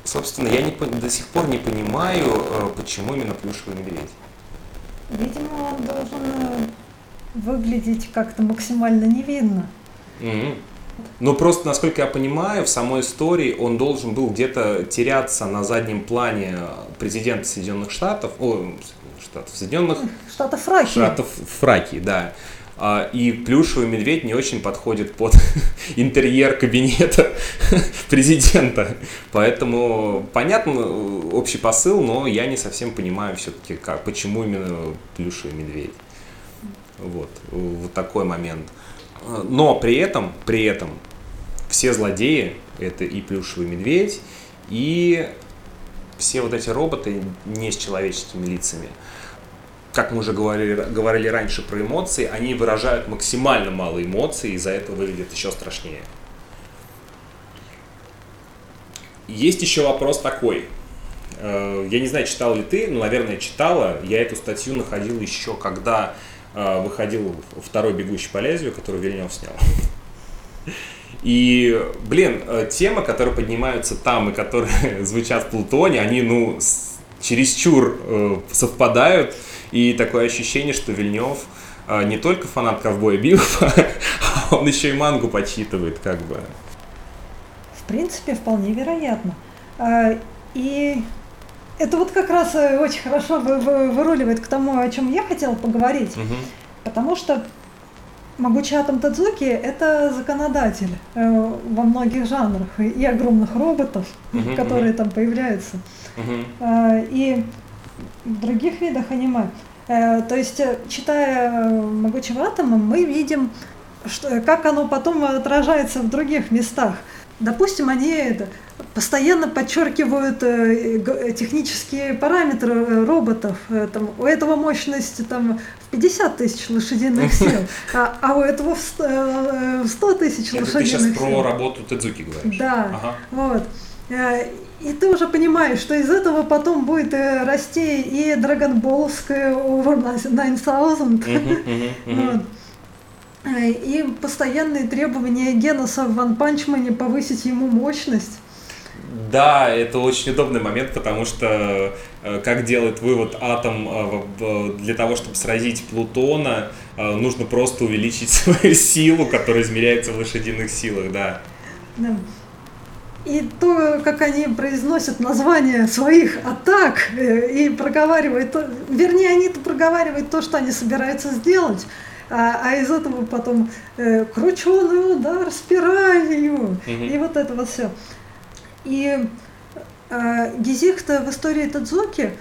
[0.03, 4.11] Собственно, я не, до сих пор не понимаю, э, почему именно плюшевый медведь.
[5.11, 6.67] Видимо, он должен э,
[7.35, 9.69] выглядеть как-то максимально невинно.
[10.21, 10.55] Mm-hmm.
[11.21, 16.03] Ну, просто, насколько я понимаю, в самой истории он должен был где-то теряться на заднем
[16.03, 16.59] плане
[16.99, 18.73] президента Соединенных Штатов, о,
[19.23, 19.99] Штатов Соединенных
[20.31, 20.91] Штатов Фраки.
[20.91, 21.27] Штатов
[21.61, 22.33] Фраки, да.
[22.83, 25.35] А, и плюшевый медведь не очень подходит под
[25.97, 27.31] интерьер кабинета
[28.09, 28.97] президента.
[29.33, 30.73] Поэтому понятно
[31.33, 35.93] общий посыл, но я не совсем понимаю все-таки, как, почему именно плюшевый медведь.
[36.99, 38.67] Вот, вот такой момент.
[39.27, 40.91] Но при этом, при этом
[41.69, 44.21] все злодеи это и плюшевый медведь,
[44.69, 45.29] и
[46.19, 48.89] все вот эти роботы не с человеческими лицами
[49.93, 54.71] как мы уже говорили, говорили раньше про эмоции, они выражают максимально мало эмоций, и из-за
[54.71, 56.03] этого выглядят еще страшнее.
[59.27, 60.67] Есть еще вопрос такой.
[61.39, 64.01] Э, я не знаю, читал ли ты, но, наверное, читала.
[64.05, 66.15] Я эту статью находил еще, когда
[66.55, 67.35] выходил
[67.65, 69.53] второй «Бегущий по лезвию», который Вильнев снял.
[71.23, 76.59] И, блин, э, темы, которые поднимаются там и которые звучат в Плутоне, они, ну,
[77.21, 79.37] чересчур совпадают
[79.73, 81.39] и такое ощущение, что Вильнев
[81.91, 83.73] а, не только фанат ковбоя Бибопа,
[84.51, 86.41] а он еще и мангу подсчитывает, как бы.
[87.75, 89.35] В принципе, вполне вероятно.
[89.77, 90.17] А,
[90.55, 91.03] и
[91.81, 96.17] это вот как раз э, очень хорошо выруливает к тому, о чем я хотела поговорить.
[96.17, 96.35] Угу.
[96.85, 97.43] Потому что
[98.39, 104.97] Могучий атом Тадзуки– это законодатель э, во многих жанрах и огромных роботов, uh которые uh
[104.97, 105.77] там появляются.
[106.17, 107.45] uh Э, и
[108.25, 109.51] в других видах аниме.
[109.89, 113.51] Э, то есть, э, читая э, «Могучего атома», мы видим,
[114.07, 116.95] что, как оно потом отражается в других местах.
[117.41, 118.49] Допустим, они это,
[118.95, 120.41] постоянно подчеркивают
[121.37, 123.59] технические параметры роботов.
[123.93, 129.89] Там, у этого мощность там, в 50 тысяч лошадиных сил, а, а у этого в
[129.89, 130.81] 100 тысяч лошадиных сил.
[130.81, 132.59] Ты сейчас про работу Тедзуки говоришь?
[132.59, 133.15] Да, ага.
[133.31, 133.63] вот.
[134.81, 142.41] И ты уже понимаешь, что из этого потом будет э, расти и драгонболовская Over 9000.
[143.45, 148.39] И постоянные требования Геноса в Ван Панчмане повысить ему мощность.
[149.33, 155.17] Да, это очень удобный момент, потому что, э, как делает вывод атом, э, для того,
[155.17, 161.41] чтобы сразить Плутона, нужно просто увеличить свою силу, которая измеряется в лошадиных силах, да.
[161.97, 162.17] Да.
[163.27, 168.57] И то, как они произносят название своих атак э, и проговаривают,
[168.89, 171.87] вернее, они-то проговаривают то, что они собираются сделать,
[172.31, 177.91] а, а из этого потом э, крученый удар спиралью, и вот это вот все.
[178.85, 179.27] И
[180.11, 182.33] э, Гизихта в истории Тадзуки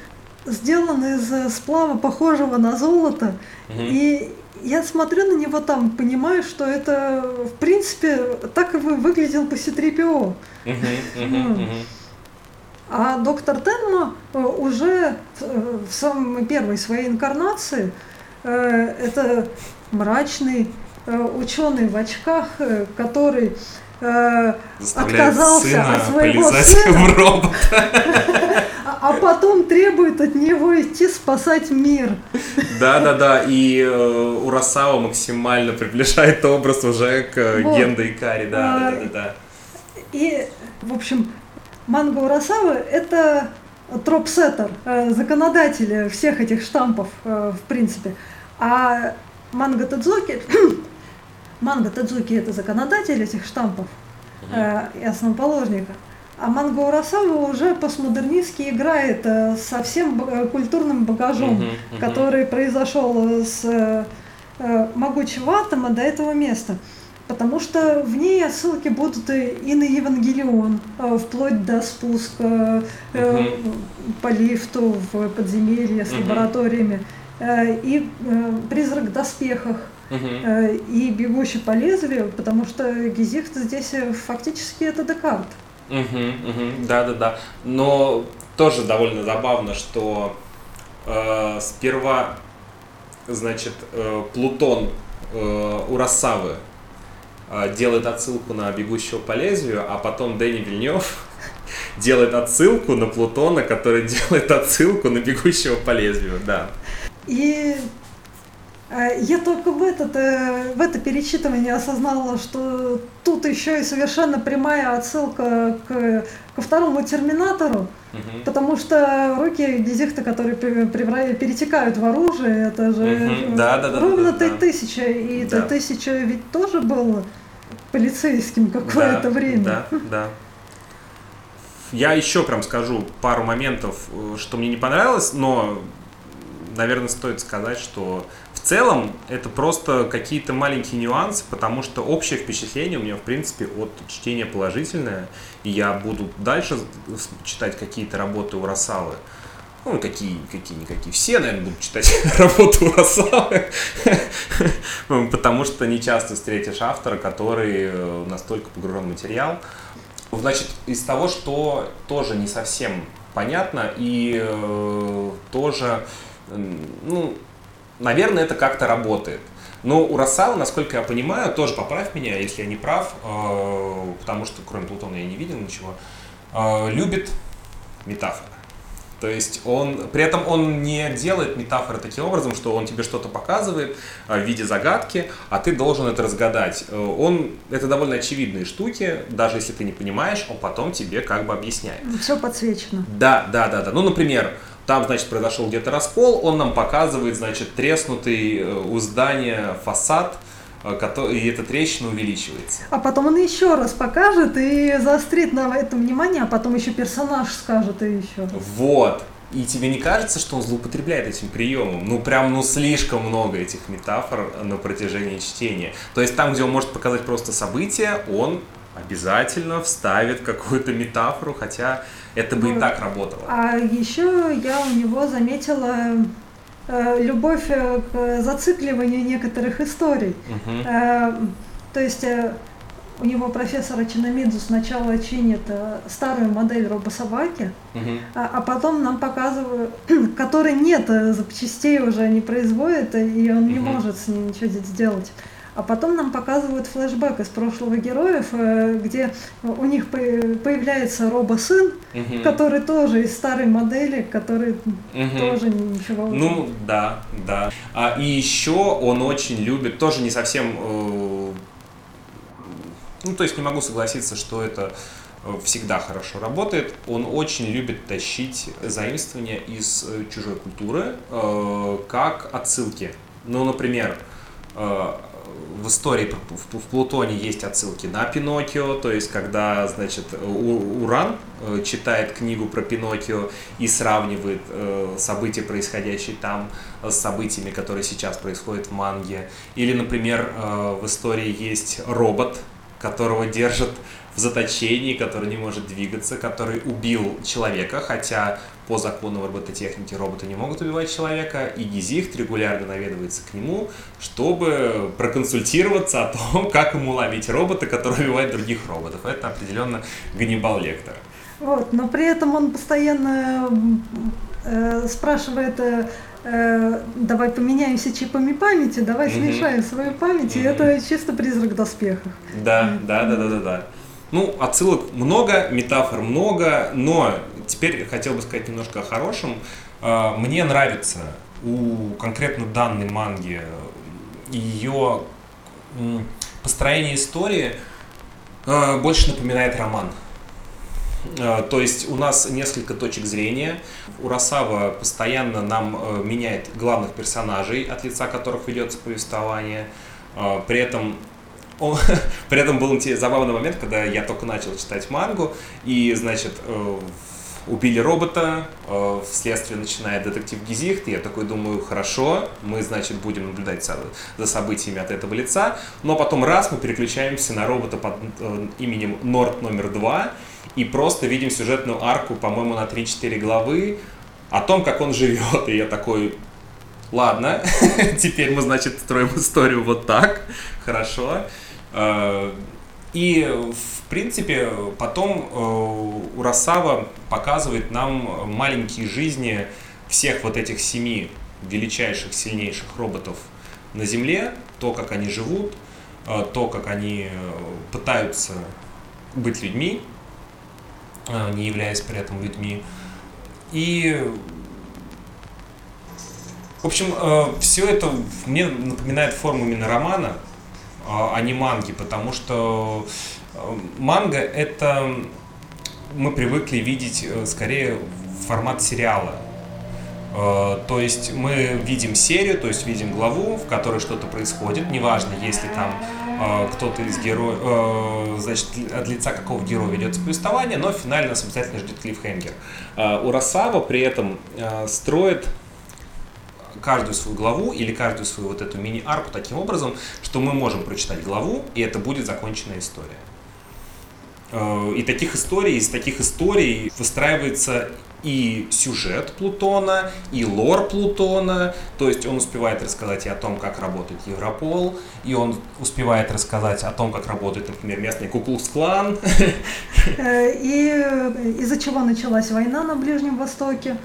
[0.45, 3.33] сделан из сплава, похожего на золото.
[3.69, 8.17] И я смотрю на него там, понимаю, что это, в принципе,
[8.53, 10.33] так и вы- выглядел бы C-3PO.
[10.65, 10.77] Мгм,
[11.15, 11.69] мгм, мгм.
[12.91, 17.91] А доктор Тенма э, уже э, в самой первой своей инкарнации
[18.43, 19.47] э, это
[19.91, 20.67] мрачный
[21.07, 23.55] ученый в очках, э, который
[24.01, 24.53] э,
[24.95, 27.41] отказался от своего сына.
[28.85, 32.15] а а потом требует от него идти спасать мир.
[32.79, 37.77] Да-да-да, и э, Урасава максимально приближает образ уже к э, Вот.
[37.77, 39.35] Генда и Кари, А, да-да-да.
[40.11, 40.47] И,
[40.81, 41.31] в общем,
[41.87, 43.49] манга Урасавы– это
[44.05, 48.15] тропсеттер, э, законодатель всех этих штампов, э, в принципе.
[48.59, 49.13] А
[49.51, 50.41] манга Тедзуки,
[51.61, 53.87] манга Тедзуки– это законодатель этих штампов
[54.53, 55.93] э, и основоположника.
[56.41, 61.63] А манга Урасавы уже постмодернистски играет э, со всем э, культурным багажом,
[61.99, 64.05] который произошел с э,
[64.59, 66.75] э, могучего атома до этого места.
[67.27, 72.83] Потому что в ней отсылки будут и на Евангелион, э, вплоть до спуска
[73.13, 73.45] э,
[74.21, 76.21] по лифту в подземелье с Мгм.
[76.23, 77.03] лабораториями,
[77.41, 79.77] и э, призрак в доспехах,
[80.09, 85.47] э, и бегущий по лезвию, потому что Гизихт здесь э, фактически это Декарт.
[85.89, 87.39] Мгм, мгм, Да-да-да.
[87.63, 88.25] Но
[88.57, 90.35] тоже довольно забавно, что
[91.05, 92.37] э, сперва,
[93.27, 94.89] значит, э, Плутон
[95.33, 96.55] э, Урасавы
[97.49, 101.25] э, делает отсылку на «Бегущего по лезвию», а потом Дэнни Вильнев
[101.97, 106.69] делает отсылку на Плутона, который делает отсылку на «Бегущего по лезвию», да.
[107.27, 107.75] И
[108.89, 114.39] э, я только в, этот, э, в это перечитывание осознала, что тут еще и совершенно
[114.39, 118.41] прямая отсылка к, ко второму Терминатору, Мгм.
[118.43, 123.55] потому что руки Гизихта, которые перетекают в оружие, это же Мгм.
[123.55, 124.57] Да, да, да, ровно да, да.
[124.57, 125.61] Т-1000, и Да.
[125.61, 127.23] Т-1000 ведь тоже был
[127.91, 129.63] полицейским какое-то Да, время.
[129.63, 130.27] Да, да.
[131.91, 135.79] Я еще прям скажу пару моментов, э, что мне не понравилось, но,
[136.75, 142.99] наверное, стоит сказать, что в целом это просто какие-то маленькие нюансы, потому что общее впечатление
[142.99, 145.27] у меня, в принципе, от чтения положительное,
[145.63, 146.77] и я буду дальше
[147.43, 149.15] читать какие-то работы у Росавы.
[149.85, 151.13] Ну, какие, какие-никакие.
[151.13, 153.69] Все, наверное, будут читать работу Урасавы,
[155.31, 159.59] потому что не часто встретишь автора, который э, настолько погружен в материал.
[160.31, 166.05] Значит, из того, что тоже не совсем понятно и э, тоже,
[166.51, 167.37] ну,
[167.99, 169.41] наверное, это как-то работает.
[169.83, 174.45] Но у Рассала, насколько я понимаю, тоже поправь меня, если я не прав, э, потому
[174.45, 175.93] что кроме Плутона я не видел ничего,
[176.53, 177.29] э, любит
[178.05, 178.49] метафоры.
[179.21, 183.29] То есть он, при этом он не делает метафоры таким образом, что он тебе что-то
[183.29, 183.95] показывает
[184.27, 186.85] э, в виде загадки, а ты должен это разгадать.
[186.91, 191.53] Он, это довольно очевидные штуки, даже если ты не понимаешь, он потом тебе как бы
[191.53, 192.01] объясняет.
[192.21, 193.05] Все подсвечено.
[193.07, 193.91] Да, да, да, да.
[193.91, 194.57] Ну, например,
[194.89, 200.35] там, значит, произошел где-то раскол, он нам показывает, значит, треснутый э, у здания фасад,
[200.83, 202.81] э, и эта трещина увеличивается.
[202.89, 207.51] А потом он еще раз покажет и заострит на этом внимание, а потом еще персонаж
[207.53, 208.49] скажет и еще.
[208.77, 209.23] Вот.
[209.53, 212.09] И тебе не кажется, что он злоупотребляет этим приемом?
[212.09, 215.93] Ну, прям, ну, слишком много этих метафор на протяжении чтения.
[216.15, 218.61] То есть там, где он может показать просто события, он
[218.95, 222.03] обязательно вставит какую-то метафору, хотя
[222.35, 223.43] это бы и Ну, так работало.
[223.47, 225.95] А еще я у него заметила
[226.87, 230.35] э, любовь э, к зацикливанию некоторых историй.
[230.85, 231.33] Э,
[231.93, 232.25] то есть
[233.21, 235.59] у него профессор Чинамидзу сначала чинит
[236.07, 238.19] старую модель робособаки, Мгм.
[238.33, 239.91] а, а потом нам показывают,
[240.37, 243.93] которой нет запчастей уже не производит, и он не Мгм.
[243.93, 245.31] может с ней ничего сделать.
[245.79, 251.93] А потом нам показывают флешбэк из прошлого героев, э, где у них по- появляется робосын,
[252.13, 252.41] Мгм.
[252.43, 254.75] который тоже из старой модели, который
[255.13, 255.37] Мгм.
[255.37, 256.27] тоже ничего.
[256.27, 257.71] Ну, да, да.
[257.93, 261.51] А, и еще он очень любит, тоже не совсем, э,
[263.23, 264.91] ну, то есть не могу согласиться, что это
[265.45, 266.93] э, всегда хорошо работает.
[267.07, 273.13] Он очень любит тащить заимствования из э, чужой культуры э, как отсылки.
[273.45, 274.17] Ну, например,
[274.75, 275.13] э,
[275.81, 282.33] в истории в, Плутоне есть отсылки на Пиноккио, то есть когда, значит, Уран э, читает
[282.33, 286.69] книгу про Пиноккио и сравнивает э, события, происходящие там,
[287.03, 289.49] с событиями, которые сейчас происходят в манге.
[289.75, 292.59] Или, например, э, в истории есть робот,
[292.99, 293.91] которого держат
[294.35, 298.59] в заточении, который не может двигаться, который убил человека, хотя
[298.89, 303.87] по закону робототехники роботы не могут убивать человека, и Гизихт регулярно наведывается к нему,
[304.19, 309.19] чтобы проконсультироваться о том, как ему ловить робота, который убивает других роботов.
[309.25, 310.01] Это определенно
[310.35, 311.13] Ганнибал Лектор.
[311.59, 313.69] Вот, но при этом он постоянно
[314.65, 316.09] э, спрашивает, э,
[316.45, 319.53] э, давай поменяемся чипами памяти, давай mm-hmm.
[319.53, 320.61] смешаем свою память, mm-hmm.
[320.61, 322.31] и это чисто призрак доспехов.
[322.63, 323.83] Да, да, да, да, да, да.
[324.31, 327.35] Ну, отсылок много, метафор много, но
[327.69, 329.59] теперь хотел бы сказать немножко о хорошем.
[330.01, 331.19] А, мне нравится
[331.63, 333.61] у конкретно данной манги
[334.51, 335.21] ее
[336.63, 337.75] построение истории
[338.65, 340.09] а, больше напоминает роман.
[341.39, 343.79] А, то есть у нас несколько точек зрения.
[344.21, 349.87] Урасава постоянно нам меняет главных персонажей, от лица которых ведется повествование.
[350.67, 351.15] При этом
[351.79, 351.97] он,
[352.49, 355.53] при этом был забавный момент, когда я только начал читать мангу,
[355.85, 356.99] и, значит, э,
[357.69, 363.47] убили робота, э, вследствие начинает детектив Гизихт, и я такой думаю, хорошо, мы, значит, будем
[363.47, 368.67] наблюдать за, событиями от этого лица, но потом раз мы переключаемся на робота под э,
[368.79, 370.31] именем Норт номер два,
[370.75, 373.99] и просто видим сюжетную арку, по-моему, на 3-4 главы
[374.49, 376.35] о том, как он живет, и я такой,
[377.11, 377.61] ладно,
[378.19, 380.41] теперь мы, значит, строим историю вот так,
[380.83, 381.43] хорошо,
[381.91, 382.51] Э,
[383.13, 389.65] и, в принципе, потом э, Урасава показывает нам маленькие жизни
[390.07, 391.31] всех вот этих семи
[391.63, 393.37] величайших, сильнейших роботов
[393.93, 395.73] на Земле, то, как они живут,
[396.27, 397.29] э, то, как они
[397.91, 398.53] пытаются
[399.35, 400.01] быть людьми,
[401.53, 402.83] не являясь при этом людьми.
[403.71, 404.27] И,
[406.81, 407.13] в общем,
[407.59, 408.11] все это
[408.47, 410.37] мне напоминает форму именно романа,
[411.09, 413.07] а, а не манги, потому что
[413.55, 413.59] э,
[413.97, 415.15] манга это
[416.13, 417.97] мы привыкли видеть э, скорее
[418.47, 419.35] формат сериала.
[420.35, 425.33] Э, то есть мы видим серию, то есть видим главу, в которой что-то происходит, неважно,
[425.41, 425.91] если там
[426.71, 432.53] кто-то из героев, значит, от лица какого героя ведется повествование, но финально обязательно ждет клиффхенгер.
[432.95, 434.39] Урасава при этом
[434.87, 435.49] строит
[436.79, 441.23] каждую свою главу или каждую свою вот эту мини-арку таким образом, что мы можем прочитать
[441.23, 443.17] главу, и это будет законченная история.
[444.51, 447.89] Э, и таких историй, из таких историй выстраивается
[448.23, 453.79] и сюжет Плутона, и лор Плутона, то есть он успевает рассказать и о том, как
[453.79, 459.17] работает Европол, и он успевает рассказать о том, как работает, например, местный Куклукс-клан.
[460.17, 463.97] Э, и из-за чего началась война на Ближнем Востоке.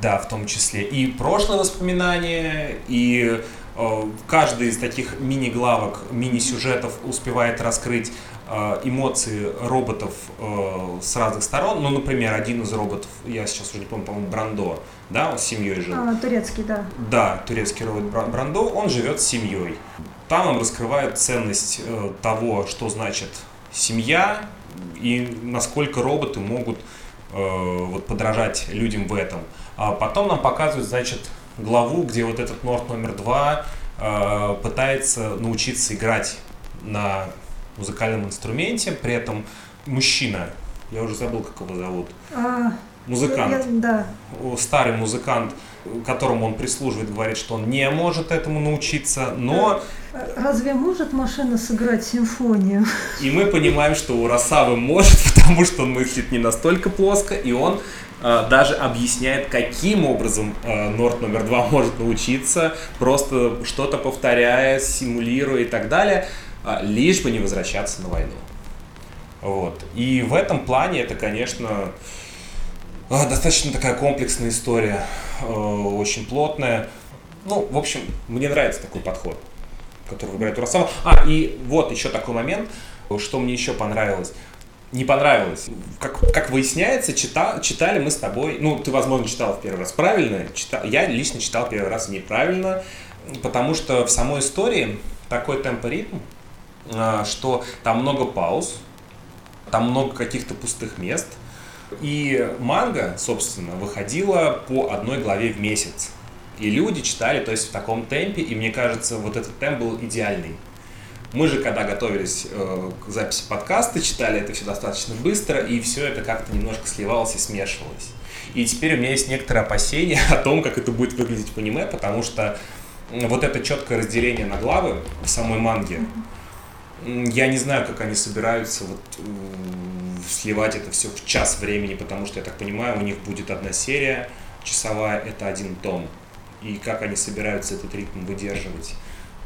[0.00, 0.82] Да, в том числе.
[0.82, 3.40] И прошлое воспоминание, и
[3.76, 8.12] э, каждый из таких мини-главок, мини-сюжетов успевает раскрыть э,
[8.84, 11.82] эмоции роботов э, с разных сторон.
[11.82, 15.42] Ну, например, один из роботов, я сейчас уже не помню, по-моему, Брандо, да, он с
[15.42, 15.94] семьей жил.
[15.94, 16.84] А, турецкий, да.
[17.10, 19.76] Да, турецкий робот Брандо, он живет с семьей.
[20.28, 23.28] Там он раскрывает ценность э, того, что значит
[23.70, 24.42] семья
[24.96, 26.78] и насколько роботы могут
[27.32, 29.40] э, вот, подражать людям в этом.
[29.76, 31.20] А потом нам показывают, значит,
[31.58, 33.66] главу, где вот этот Норд номер два
[33.98, 36.38] э, пытается научиться играть
[36.82, 37.26] на
[37.76, 39.44] музыкальном инструменте, при этом
[39.86, 40.50] мужчина,
[40.90, 42.72] я уже забыл, как его зовут, а,
[43.06, 44.06] музыкант, я, да.
[44.56, 45.54] старый музыкант,
[46.06, 49.82] которому он прислуживает, говорит, что он не может этому научиться, но...
[50.36, 52.84] Разве может машина сыграть симфонию?
[53.20, 57.52] И мы понимаем, что у Росавы может, потому что он мыслит не настолько плоско, и
[57.52, 57.80] он
[58.22, 65.62] э, даже объясняет, каким образом э, Норд номер два может научиться, просто что-то повторяя, симулируя
[65.62, 66.41] и так далее, э,
[66.82, 68.32] лишь бы не возвращаться на войну.
[69.40, 69.84] Вот.
[69.94, 71.92] И в этом плане это, конечно,
[73.08, 75.04] достаточно такая комплексная история,
[75.42, 76.88] очень плотная.
[77.44, 79.36] Ну, в общем, мне нравится такой подход,
[80.08, 80.88] который выбирает Урасава.
[81.04, 82.70] А, и вот еще такой момент,
[83.18, 84.32] что мне еще понравилось
[84.92, 85.68] не понравилось.
[85.98, 89.92] Как, как выясняется, читал, читали мы с тобой, ну, ты, возможно, читал в первый раз
[89.92, 92.84] правильно, читал, я лично читал первый раз неправильно,
[93.42, 94.98] потому что в самой истории
[95.30, 96.20] такой темпоритм, а,
[97.24, 98.76] что там много пауз,
[99.70, 101.28] там много каких-то пустых мест,
[102.00, 106.10] и манга, собственно, выходила по одной главе в месяц.
[106.58, 109.98] И люди читали, то есть в таком темпе, и мне кажется, вот этот темп был
[110.00, 110.56] идеальный.
[111.32, 116.06] Мы же, когда готовились э, к записи подкаста, читали это все достаточно быстро, и все
[116.06, 118.10] это как-то немножко сливалось и смешивалось.
[118.54, 121.86] И теперь у меня есть некоторые опасения о том, как это будет выглядеть в аниме,
[121.86, 122.58] потому что
[123.10, 126.00] вот это четкое разделение на главы в самой манге,
[127.06, 129.00] Я не знаю, как они собираются вот
[130.28, 133.72] сливать это все в час времени, потому что, я так понимаю, у них будет одна
[133.72, 134.28] серия
[134.64, 136.06] часовая, это один том.
[136.62, 138.94] И как они собираются этот ритм выдерживать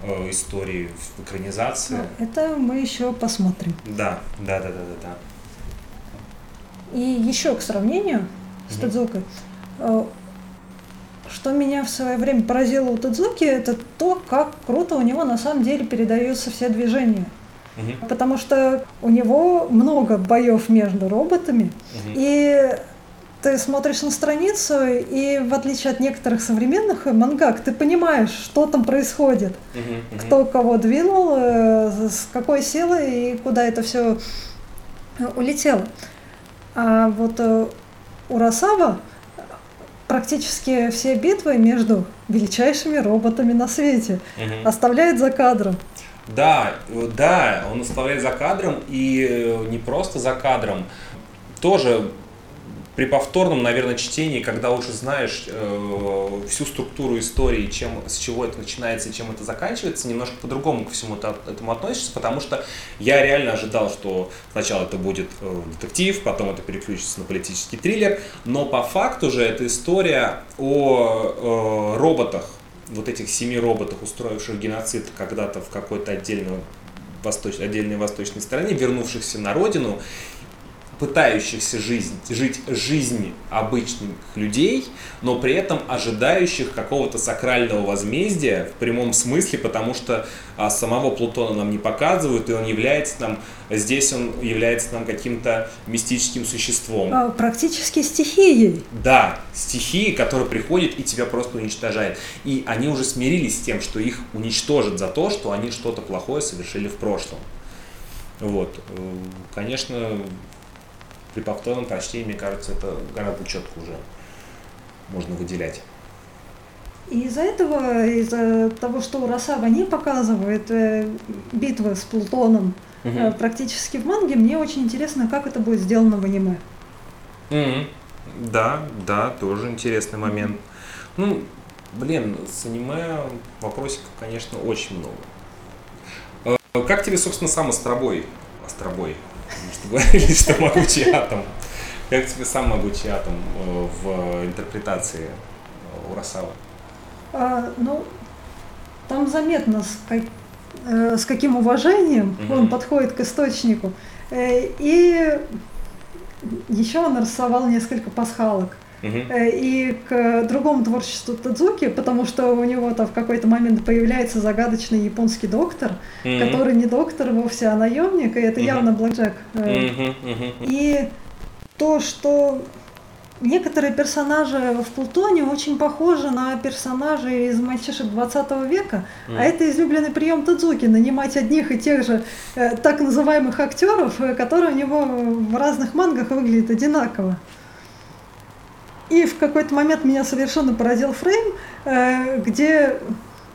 [0.03, 1.95] э, истории в экранизации.
[1.95, 3.75] Ну, это мы еще посмотрим.
[3.87, 5.17] Да, да, да, да, да, да.
[6.93, 8.27] И еще к сравнению
[8.69, 9.23] с Тадзукой,
[9.79, 10.05] э,
[11.31, 15.39] что меня в свое время поразило у Тадзуки, это то, как круто у него на
[15.39, 17.25] самом деле передаются все движения.
[17.77, 18.09] Угу.
[18.09, 22.14] Потому что у него много боев между роботами, угу.
[22.14, 22.70] и
[23.43, 28.85] ты смотришь на страницу, и в отличие от некоторых современных мангак, ты понимаешь, что там
[28.85, 34.18] происходит, угу, кто кого двинул, э, с какой силой и куда это все
[35.37, 35.87] улетело.
[36.74, 37.66] А вот э,
[38.29, 38.99] у Росава
[40.09, 44.68] практически все битвы между величайшими роботами на свете угу.
[44.68, 45.77] оставляет за кадром.
[46.29, 50.85] Да, да, он оставляет за кадром и э, не просто за кадром.
[51.61, 52.11] Тоже
[52.97, 58.59] при повторном, наверное, чтении, когда уже знаешь э, всю структуру истории, чем, с чего это
[58.59, 62.64] начинается и чем это заканчивается, немножко по-другому ко всему это, этому относишься, потому что
[62.99, 68.18] я реально ожидал, что сначала это будет э, детектив, потом это переключится на политический триллер,
[68.47, 72.47] но по факту же это история о э, роботах,
[72.89, 76.61] вот этих семи роботах, устроивших геноцид когда-то в какой-то отдельной
[77.22, 77.59] восточ...
[77.59, 80.01] отдельной восточной стране, вернувшихся на родину
[80.99, 84.87] пытающихся жизнь, жить жизнь обычных людей,
[85.23, 90.27] но при этом ожидающих какого-то сакрального возмездия в прямом смысле, потому что
[90.57, 93.39] а, самого Плутона нам не показывают, и он является нам,
[93.69, 97.13] здесь он является нам каким-то мистическим существом.
[97.13, 98.83] А, практически стихией.
[99.05, 102.19] Да, стихией, которая приходит и тебя просто уничтожает.
[102.45, 106.41] И они уже смирились с тем, что их уничтожат за то, что они что-то плохое
[106.41, 107.39] совершили в прошлом.
[108.41, 108.79] Вот.
[108.97, 109.15] Э,
[109.55, 110.19] конечно,
[111.37, 113.95] при повторном прочтении, мне кажется, это гораздо четко уже
[115.11, 115.82] можно выделять.
[117.11, 121.07] И из-за этого, из-за того, что Урасава не показывает э,
[121.53, 122.74] битвы с Плутоном
[123.05, 123.18] угу.
[123.18, 126.57] э, практически в манге, мне очень интересно, как это будет сделано в аниме.
[127.51, 127.87] mm
[128.51, 130.59] Да, да, тоже интересный момент.
[131.18, 131.43] Ну,
[131.93, 133.20] блин, с аниме
[133.61, 136.57] вопросиков, конечно, очень много.
[136.72, 138.24] Э, как тебе, собственно, сам Остробой?
[138.64, 139.16] Остробой
[139.73, 141.43] что говорили, что могучий атом.
[142.11, 146.51] Как тебе сам могучий атом э, в интерпретации э, Урасава?
[147.33, 148.05] А, ну,
[149.09, 150.23] там заметно, с, как,
[150.87, 152.61] э, с каким уважением угу.
[152.61, 153.93] он подходит к источнику.
[154.31, 155.39] Э, и
[156.69, 158.77] еще он нарисовал несколько пасхалок.
[159.29, 164.41] Э, и к другому творчеству Тадзуки, потому что у него там в какой-то момент появляется
[164.41, 165.93] загадочный японский доктор,
[166.23, 169.35] который не доктор вовсе, а наемник, и это явно Блэкджек.
[169.55, 169.65] Угу.
[170.63, 171.09] И
[171.79, 172.63] то, что
[173.41, 179.39] некоторые персонажи в Плутоне очень похожи на персонажей из мальчишек 20 века, mm.
[179.39, 182.23] а это излюбленный прием Тадзуки, нанимать одних и тех же
[182.55, 187.37] э, так называемых актеров, э, которые у него в разных мангах выглядят одинаково.
[189.09, 191.55] И в какой-то момент меня совершенно поразил фрейм,
[191.85, 193.01] э, где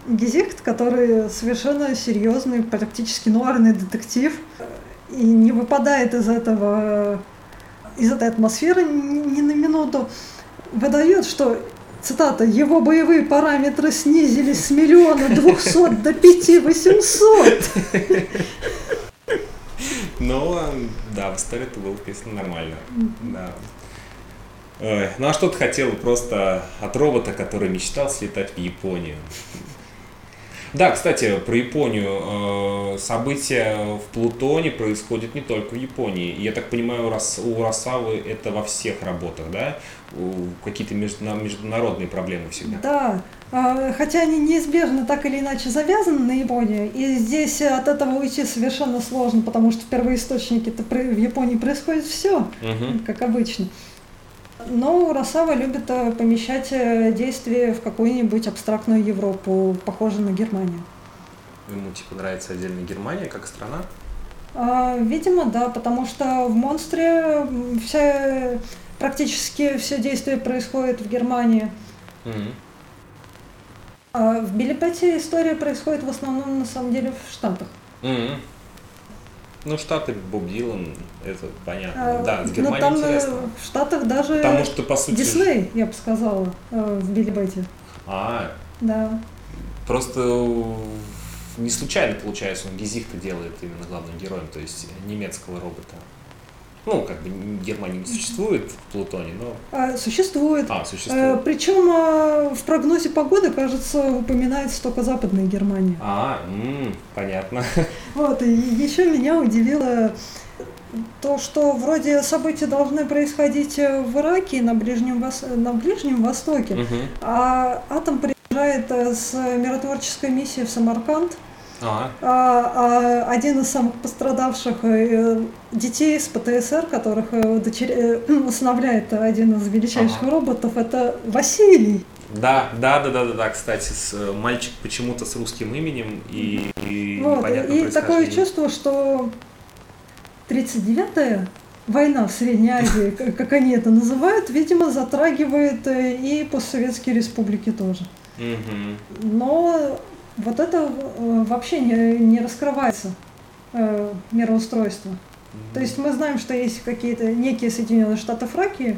[0.07, 4.33] Гизикт, который совершенно серьезный, практически нуарный детектив,
[5.11, 7.21] и не выпадает из этого,
[7.97, 10.09] из этой атмосферы ни на минуту,
[10.71, 11.59] выдает, что
[12.01, 17.69] цитата, его боевые параметры снизились с миллиона двухсот до пяти восемьсот.
[20.19, 20.59] Ну,
[21.15, 22.75] да, в истории это было вписано нормально.
[23.21, 23.49] Да.
[24.81, 29.15] Ой, ну а что ты хотел просто от робота, который мечтал слетать в Японию?
[30.73, 32.93] Да, кстати, про Японию.
[32.93, 36.33] Э, события в Плутоне происходят не только в Японии.
[36.39, 39.77] Я так понимаю, у Росавы это во всех работах, да?
[40.63, 42.77] Какие-то международные проблемы всегда.
[42.81, 43.21] Да,
[43.51, 48.45] а, хотя они неизбежно так или иначе завязаны на Японию, и здесь от этого уйти
[48.45, 52.99] совершенно сложно, потому что в первоисточнике в Японии происходит все, угу.
[53.05, 53.67] как обычно.
[54.67, 60.81] Но Росава любит э, помещать э, действие в какую-нибудь абстрактную Европу, похожую на Германию.
[61.69, 63.83] Ему типа нравится отдельно Германия как страна?
[64.53, 67.47] А, видимо, да, потому что в монстре
[67.85, 68.59] все,
[68.99, 71.71] практически все действие происходит в Германии.
[72.25, 72.53] Mm-hmm.
[74.13, 77.67] А в Билипете история происходит в основном на самом деле в Штатах.
[78.01, 78.35] Mm-hmm.
[79.63, 80.87] Ну, Штаты, Боб Дилан,
[81.23, 82.19] это понятно.
[82.19, 83.33] А, да, с Германией там э, интересно.
[83.61, 85.15] в Штатах даже Потому что, по сути...
[85.15, 87.63] Дисней, я бы сказала, э, в Билли Бетти.
[88.07, 89.21] А, да.
[89.85, 90.21] Просто
[91.57, 95.95] не случайно получается, он Гизихта делает именно главным героем, то есть немецкого робота.
[96.85, 97.29] Ну, как бы
[97.63, 99.55] Германии не существует в Плутоне, но...
[99.71, 100.65] А, существует.
[100.69, 101.37] А, существует.
[101.37, 105.95] Э, причем э, в прогнозе погоды, кажется, упоминается только Западная Германия.
[106.01, 107.63] А, м, понятно.
[108.15, 110.11] Вот, и еще меня удивило
[111.21, 115.45] то, что вроде события должны происходить в Ираке и на Ближнем, Вос...
[115.55, 117.07] на Ближнем Востоке, Мгм.
[117.21, 121.37] а Атом приезжает э, с миротворческой миссией в Самарканд,
[121.81, 127.91] А, а, а один из самых пострадавших э, детей с ПТСР, которых э, удочер-
[128.27, 130.31] э, усыновляет один из величайших Ага.
[130.31, 132.05] роботов, это Василий.
[132.35, 137.21] да, да, да, да, да, да, кстати, с, мальчик почему-то с русским именем и, и
[137.23, 139.29] Вот, и такое чувство, что
[140.49, 141.47] 39-я
[141.87, 148.05] война в Средней Азии, как они это называют, видимо, затрагивает и постсоветские республики тоже.
[149.21, 149.99] Но
[150.37, 153.13] вот это э, вообще не, не раскрывается
[153.73, 155.11] э, мироустройство.
[155.73, 158.97] То есть мы знаем, что есть какие-то некие Соединенные Штаты Фракии,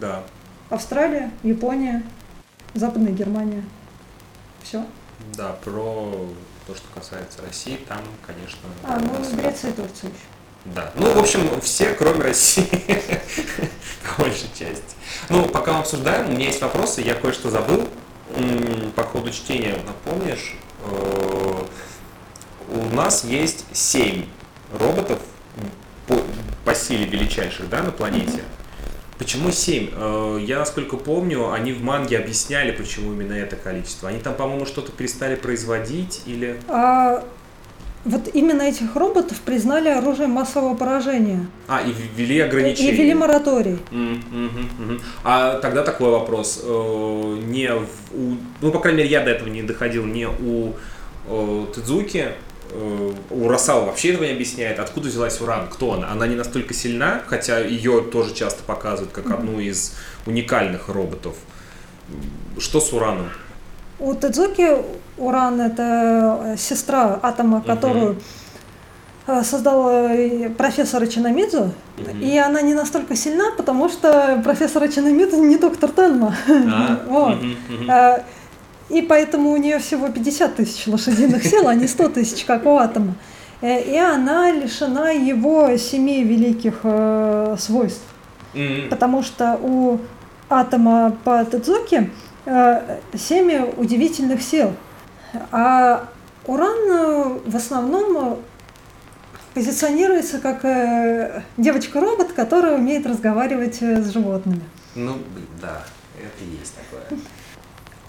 [0.00, 0.22] Да,
[0.68, 2.02] Австралия, Япония,
[2.74, 3.64] Западная Германия.
[4.62, 4.84] Все.
[5.34, 6.12] да, про
[6.66, 8.58] то, что касается России, там, конечно...
[8.82, 10.18] А, ну нас- Греция и Турция еще.
[10.74, 10.90] Да.
[10.96, 12.64] Ну, в общем, все, кроме России,
[14.16, 14.96] по большей части.
[15.28, 17.86] Ну, пока мы обсуждаем, у меня есть вопросы, я кое-что забыл.
[18.96, 20.56] По ходу чтения напомнишь,
[22.68, 24.26] у нас есть семь
[24.78, 25.18] роботов
[26.06, 26.16] по,
[26.64, 28.42] по силе величайших, да, на планете.
[29.18, 29.90] Почему семь?
[29.92, 34.08] Э, Я, насколько помню, они в манге объясняли, почему именно это количество.
[34.08, 36.60] Они там, по-моему, что-то перестали производить или...
[36.68, 37.24] А
[38.06, 42.90] вот именно этих роботов признали оружием массового поражения А, и ввели ограничения.
[42.90, 43.78] и ввели мораторий.
[43.90, 45.00] Мгм, мгм.
[45.24, 46.60] А тогда такой вопрос.
[46.62, 50.72] Э, Не у, ну, по крайней мере, я до этого не доходил, не у
[51.28, 52.28] э, Тедзуки,
[52.70, 56.10] э, у Росава вообще этого не объясняет, откуда взялась Уран, кто она.
[56.10, 59.94] Она не настолько сильна, хотя ее тоже часто показывают как одну из
[60.26, 61.34] уникальных роботов.
[62.58, 63.28] Что с Ураном?
[63.98, 64.68] У Тедзуки
[65.16, 68.16] Уран это э, сестра атома, которую
[69.26, 71.72] э, создал э, профессор Чинамидзу,
[72.20, 76.36] и она не настолько сильна, потому что профессор Чинамидзу не доктор Тенма.
[76.48, 77.38] А, Вот.
[78.88, 82.76] И поэтому у нее всего 50 тысяч лошадиных сил, а не 100 тысяч, как у
[82.76, 83.14] атома.
[83.62, 88.04] И она лишена его семи великих э, свойств.
[88.90, 89.98] Потому что у
[90.48, 92.10] атома по Тедзуки
[92.46, 94.72] э, семь удивительных сил.
[95.52, 96.08] А
[96.46, 98.36] уран э, в основном э,
[99.54, 100.62] позиционируется как
[101.56, 104.62] девочка-робот, которая умеет разговаривать с животными.
[104.94, 105.18] Ну,
[105.60, 105.82] да,
[106.16, 107.20] это и есть такое.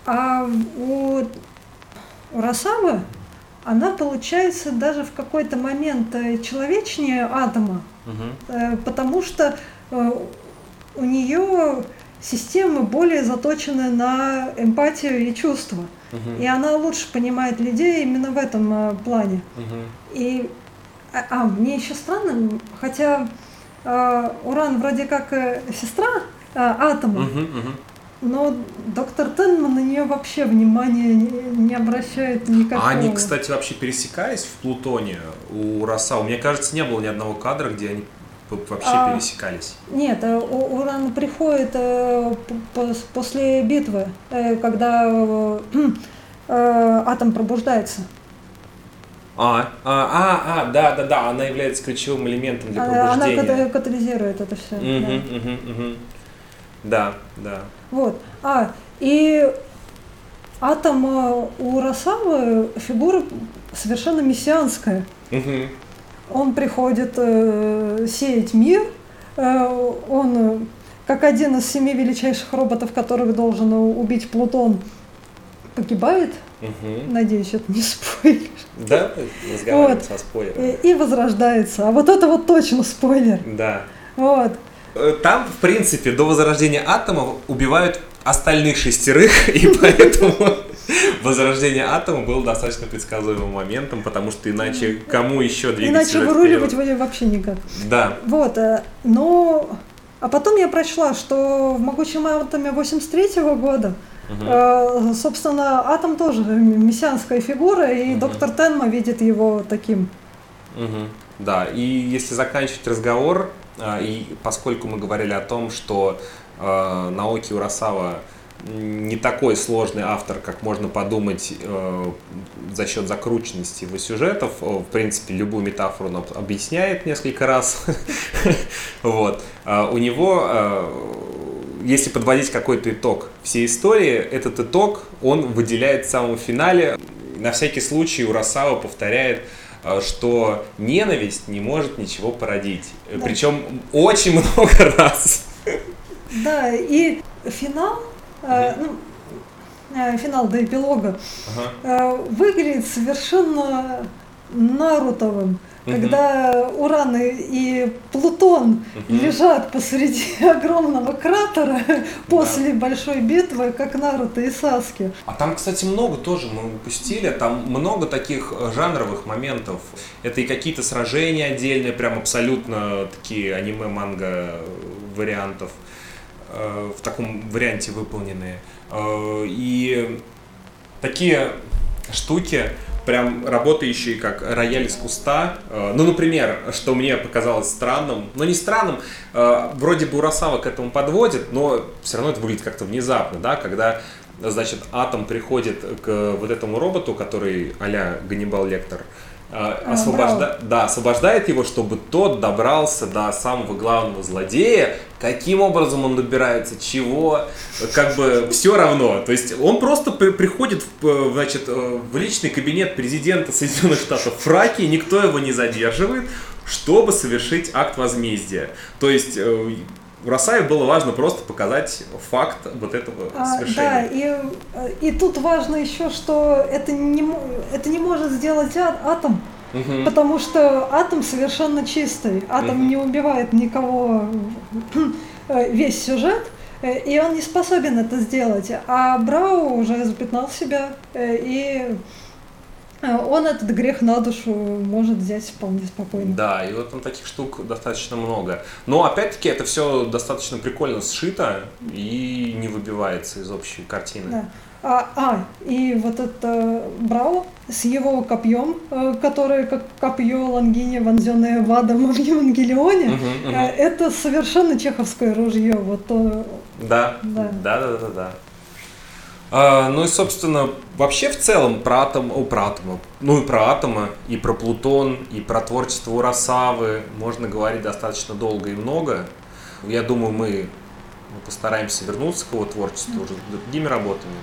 [0.06, 1.26] А у,
[2.34, 3.02] у Росавы
[3.68, 7.82] она получается даже в какой-то момент человечнее атома,
[8.48, 9.58] э, потому что
[9.92, 11.84] у нее
[12.22, 15.86] системы более заточены на эмпатию и чувства.
[16.12, 16.42] Мгм.
[16.42, 19.42] И она лучше понимает людей именно в этом э, плане.
[19.56, 19.84] Мгм.
[20.14, 20.50] И
[21.14, 23.28] а, а, мне еще странно, хотя
[23.84, 26.08] э, Уран вроде как э, сестра
[26.54, 27.76] э, атома, Мгм, мгм.
[28.22, 28.56] но
[28.88, 31.30] доктор Тенман на нее вообще внимания не,
[31.68, 32.88] не обращает никакого.
[32.88, 35.18] А они, кстати, вообще пересекались в Плутоне
[35.50, 36.24] у Росау?
[36.24, 38.04] Мне кажется, не было ни одного кадра, где они
[38.50, 39.12] вообще А.
[39.14, 39.76] пересекались.
[39.92, 42.34] Нет, э, Уран приходит э,
[43.14, 45.04] после битвы, э, когда
[46.48, 48.02] атом пробуждается.
[49.40, 53.66] А, а, а, а, да, да, да, она является ключевым элементом для Она, она пробуждения.
[53.66, 54.76] ката- катализирует это все.
[54.78, 55.98] Мгм, мгм, мгм.
[56.84, 57.60] Да, да.
[57.92, 58.20] Вот.
[58.42, 59.48] А, и
[60.60, 61.06] атом
[61.60, 63.22] у Росавы фигура
[63.74, 65.06] совершенно мессианская.
[65.30, 65.70] Мгм.
[66.32, 68.84] Он приходит э, сеять мир,
[69.38, 70.60] э, он э,
[71.06, 74.82] как один из семи величайших роботов, которых должен убить Плутон,
[75.76, 76.34] погибает.
[76.62, 77.14] Мгм.
[77.14, 78.50] Надеюсь, это не спойлер.
[78.78, 79.12] Да,
[79.54, 80.04] разговариваем Вот.
[80.06, 80.64] со спойлером.
[80.64, 81.88] И, и возрождается.
[81.88, 83.40] А вот это вот точно спойлер.
[83.46, 83.84] Да.
[84.16, 84.52] Вот.
[84.96, 90.36] Э, Там, в принципе, до возрождения атома убивают остальных шестерых, и поэтому
[91.24, 97.26] возрождение атома было достаточно предсказуемым моментом, потому что иначе кому еще двигать Иначе выруливать вообще
[97.26, 97.58] никак.
[97.90, 98.18] Да.
[98.26, 98.58] Вот.
[98.58, 99.70] э, Но...
[100.20, 103.94] А потом я прочла, что в «Могучем атоме» 83 года.
[104.30, 108.20] Э, Собственно, Атом тоже мессианская фигура, и Мгм.
[108.20, 110.10] доктор Тенма видит его таким.
[110.76, 111.10] Мгм.
[111.40, 116.24] Да, и если заканчивать разговор, а, и поскольку мы говорили о том, что э,
[116.60, 118.20] Наоки Урасава
[118.66, 122.12] не такой сложный автор, как можно подумать э,
[122.74, 124.54] за счет закрученности его сюжетов.
[124.62, 127.86] В принципе, любую метафору он объясняет несколько раз.
[129.04, 129.44] Вот.
[129.64, 136.10] А у него, э, если подводить какой-то итог всей истории, этот итог он выделяет в
[136.10, 136.98] самом финале.
[137.38, 139.44] На всякий случай Урасава повторяет,
[139.84, 142.90] э, что ненависть не может ничего породить.
[143.12, 143.24] Да.
[143.24, 145.47] Причем очень много раз.
[146.48, 148.00] Да, и финал
[148.48, 148.96] Э, ну,
[149.96, 151.20] э, финал до эпилога,
[151.56, 151.72] ага.
[151.84, 154.08] Э, выглядит совершенно
[154.50, 155.92] Нарутовым, угу.
[155.92, 159.14] когда Уран и Плутон угу.
[159.14, 161.82] лежат посреди огромного кратера
[162.28, 162.80] после да.
[162.80, 165.12] большой битвы, как Наруто и Саски.
[165.26, 169.82] А там, кстати, много тоже мы упустили, там много таких жанровых моментов.
[170.24, 174.62] Это и какие-то сражения отдельные, прям абсолютно такие аниме-манго
[175.18, 175.72] вариантов.
[176.50, 178.60] Э, в таком варианте выполненные.
[178.90, 180.22] Э, и
[181.02, 181.52] такие
[182.14, 182.70] штуки,
[183.06, 185.58] прям работающие как рояль из куста.
[185.70, 189.00] Э, ну, например, что мне показалось странным, но не странным,
[189.34, 194.02] вроде бы Урасава к этому подводит, но все равно это выглядит как-то внезапно, да, когда
[194.42, 199.02] значит, Атом приходит к вот этому роботу, который а-ля Ганнибал Лектор,
[199.52, 200.60] освобожда...
[200.62, 204.98] да, освобождает его, чтобы тот добрался до самого главного злодея.
[205.20, 207.46] Каким образом он добирается, чего,
[207.94, 209.22] как бы все равно.
[209.26, 214.00] То есть он просто при приходит в, э, значит, э, в личный кабинет президента Соединенных
[214.00, 216.30] Штатов Фраки, никто его не задерживает,
[216.66, 218.70] чтобы совершить акт возмездия.
[219.00, 219.38] То есть
[220.28, 224.10] э, в Росаве было важно просто показать факт вот этого а, совершения.
[224.74, 227.28] Да, и, и тут важно еще, что это не,
[227.74, 229.42] это не может сделать а, атом,
[229.74, 230.04] угу.
[230.06, 232.44] потому что атом совершенно чистый.
[232.50, 232.90] Атом угу.
[232.90, 234.30] не убивает никого
[235.48, 236.44] э, весь сюжет,
[236.82, 238.72] э, и он не способен это сделать.
[238.88, 241.96] А Брау уже запятнал себя э, и Э,
[243.02, 246.36] он этот грех на душу может взять вполне спокойно.
[246.36, 248.64] Да, и вот там таких штук достаточно много.
[248.86, 251.62] Но опять-таки это все достаточно прикольно сшито
[251.94, 254.32] и не выбивается из общей картины.
[254.32, 254.46] Да.
[254.84, 261.64] А, а, и вот это Брау с его копьем, э, которое как копье Лангини, вонзенное
[261.64, 263.56] в Адам в Евангелионе, угу, угу.
[263.56, 265.76] это совершенно чеховское ружье.
[265.76, 266.46] Вот то...
[266.80, 268.10] Да, да, да, да, да.
[268.10, 268.32] да.
[269.50, 273.72] А, ну и, собственно, вообще в целом про атом, о, про атома, ну и про
[273.72, 279.26] атома, и про Плутон, и про творчество Урасавы можно говорить достаточно долго и много.
[279.84, 280.70] Я думаю, мы
[281.46, 284.36] постараемся вернуться к его творчеству уже другими работами.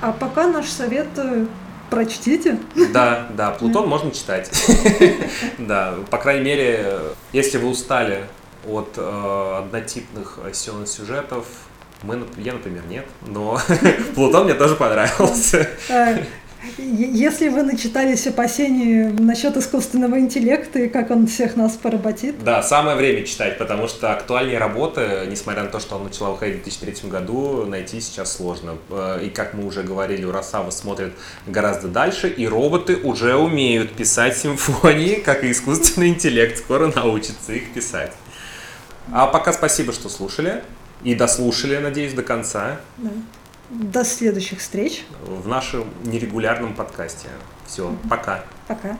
[0.00, 1.46] А пока наш совет э,
[1.90, 2.58] прочтите.
[2.92, 4.50] Да, да, Плутон можно читать.
[5.58, 7.00] Да, по крайней мере,
[7.32, 8.24] если вы устали
[8.66, 11.46] от э, однотипных сюжетов,
[12.02, 13.60] мы, я, например, нет, но
[14.14, 15.68] Плутон мне тоже понравился.
[16.76, 22.42] Если вы начитались опасений насчет искусственного интеллекта и как он всех нас поработит.
[22.44, 26.60] Да, самое время читать, потому что актуальнее работы, несмотря на то, что он начала выходить
[26.60, 28.76] в 2003 году, найти сейчас сложно.
[28.90, 31.12] Э, и как мы уже говорили, Урасава смотрит
[31.46, 37.72] гораздо дальше, и роботы уже умеют писать симфонии, как и искусственный интеллект скоро научится их
[37.72, 38.12] писать.
[39.12, 40.62] А пока спасибо, что слушали.
[41.02, 42.80] И дослушали, надеюсь, до конца.
[42.98, 43.10] Да.
[43.70, 45.04] До следующих встреч.
[45.24, 47.28] В нашем нерегулярном подкасте.
[47.66, 48.44] Все, пока.
[48.66, 48.98] Пока.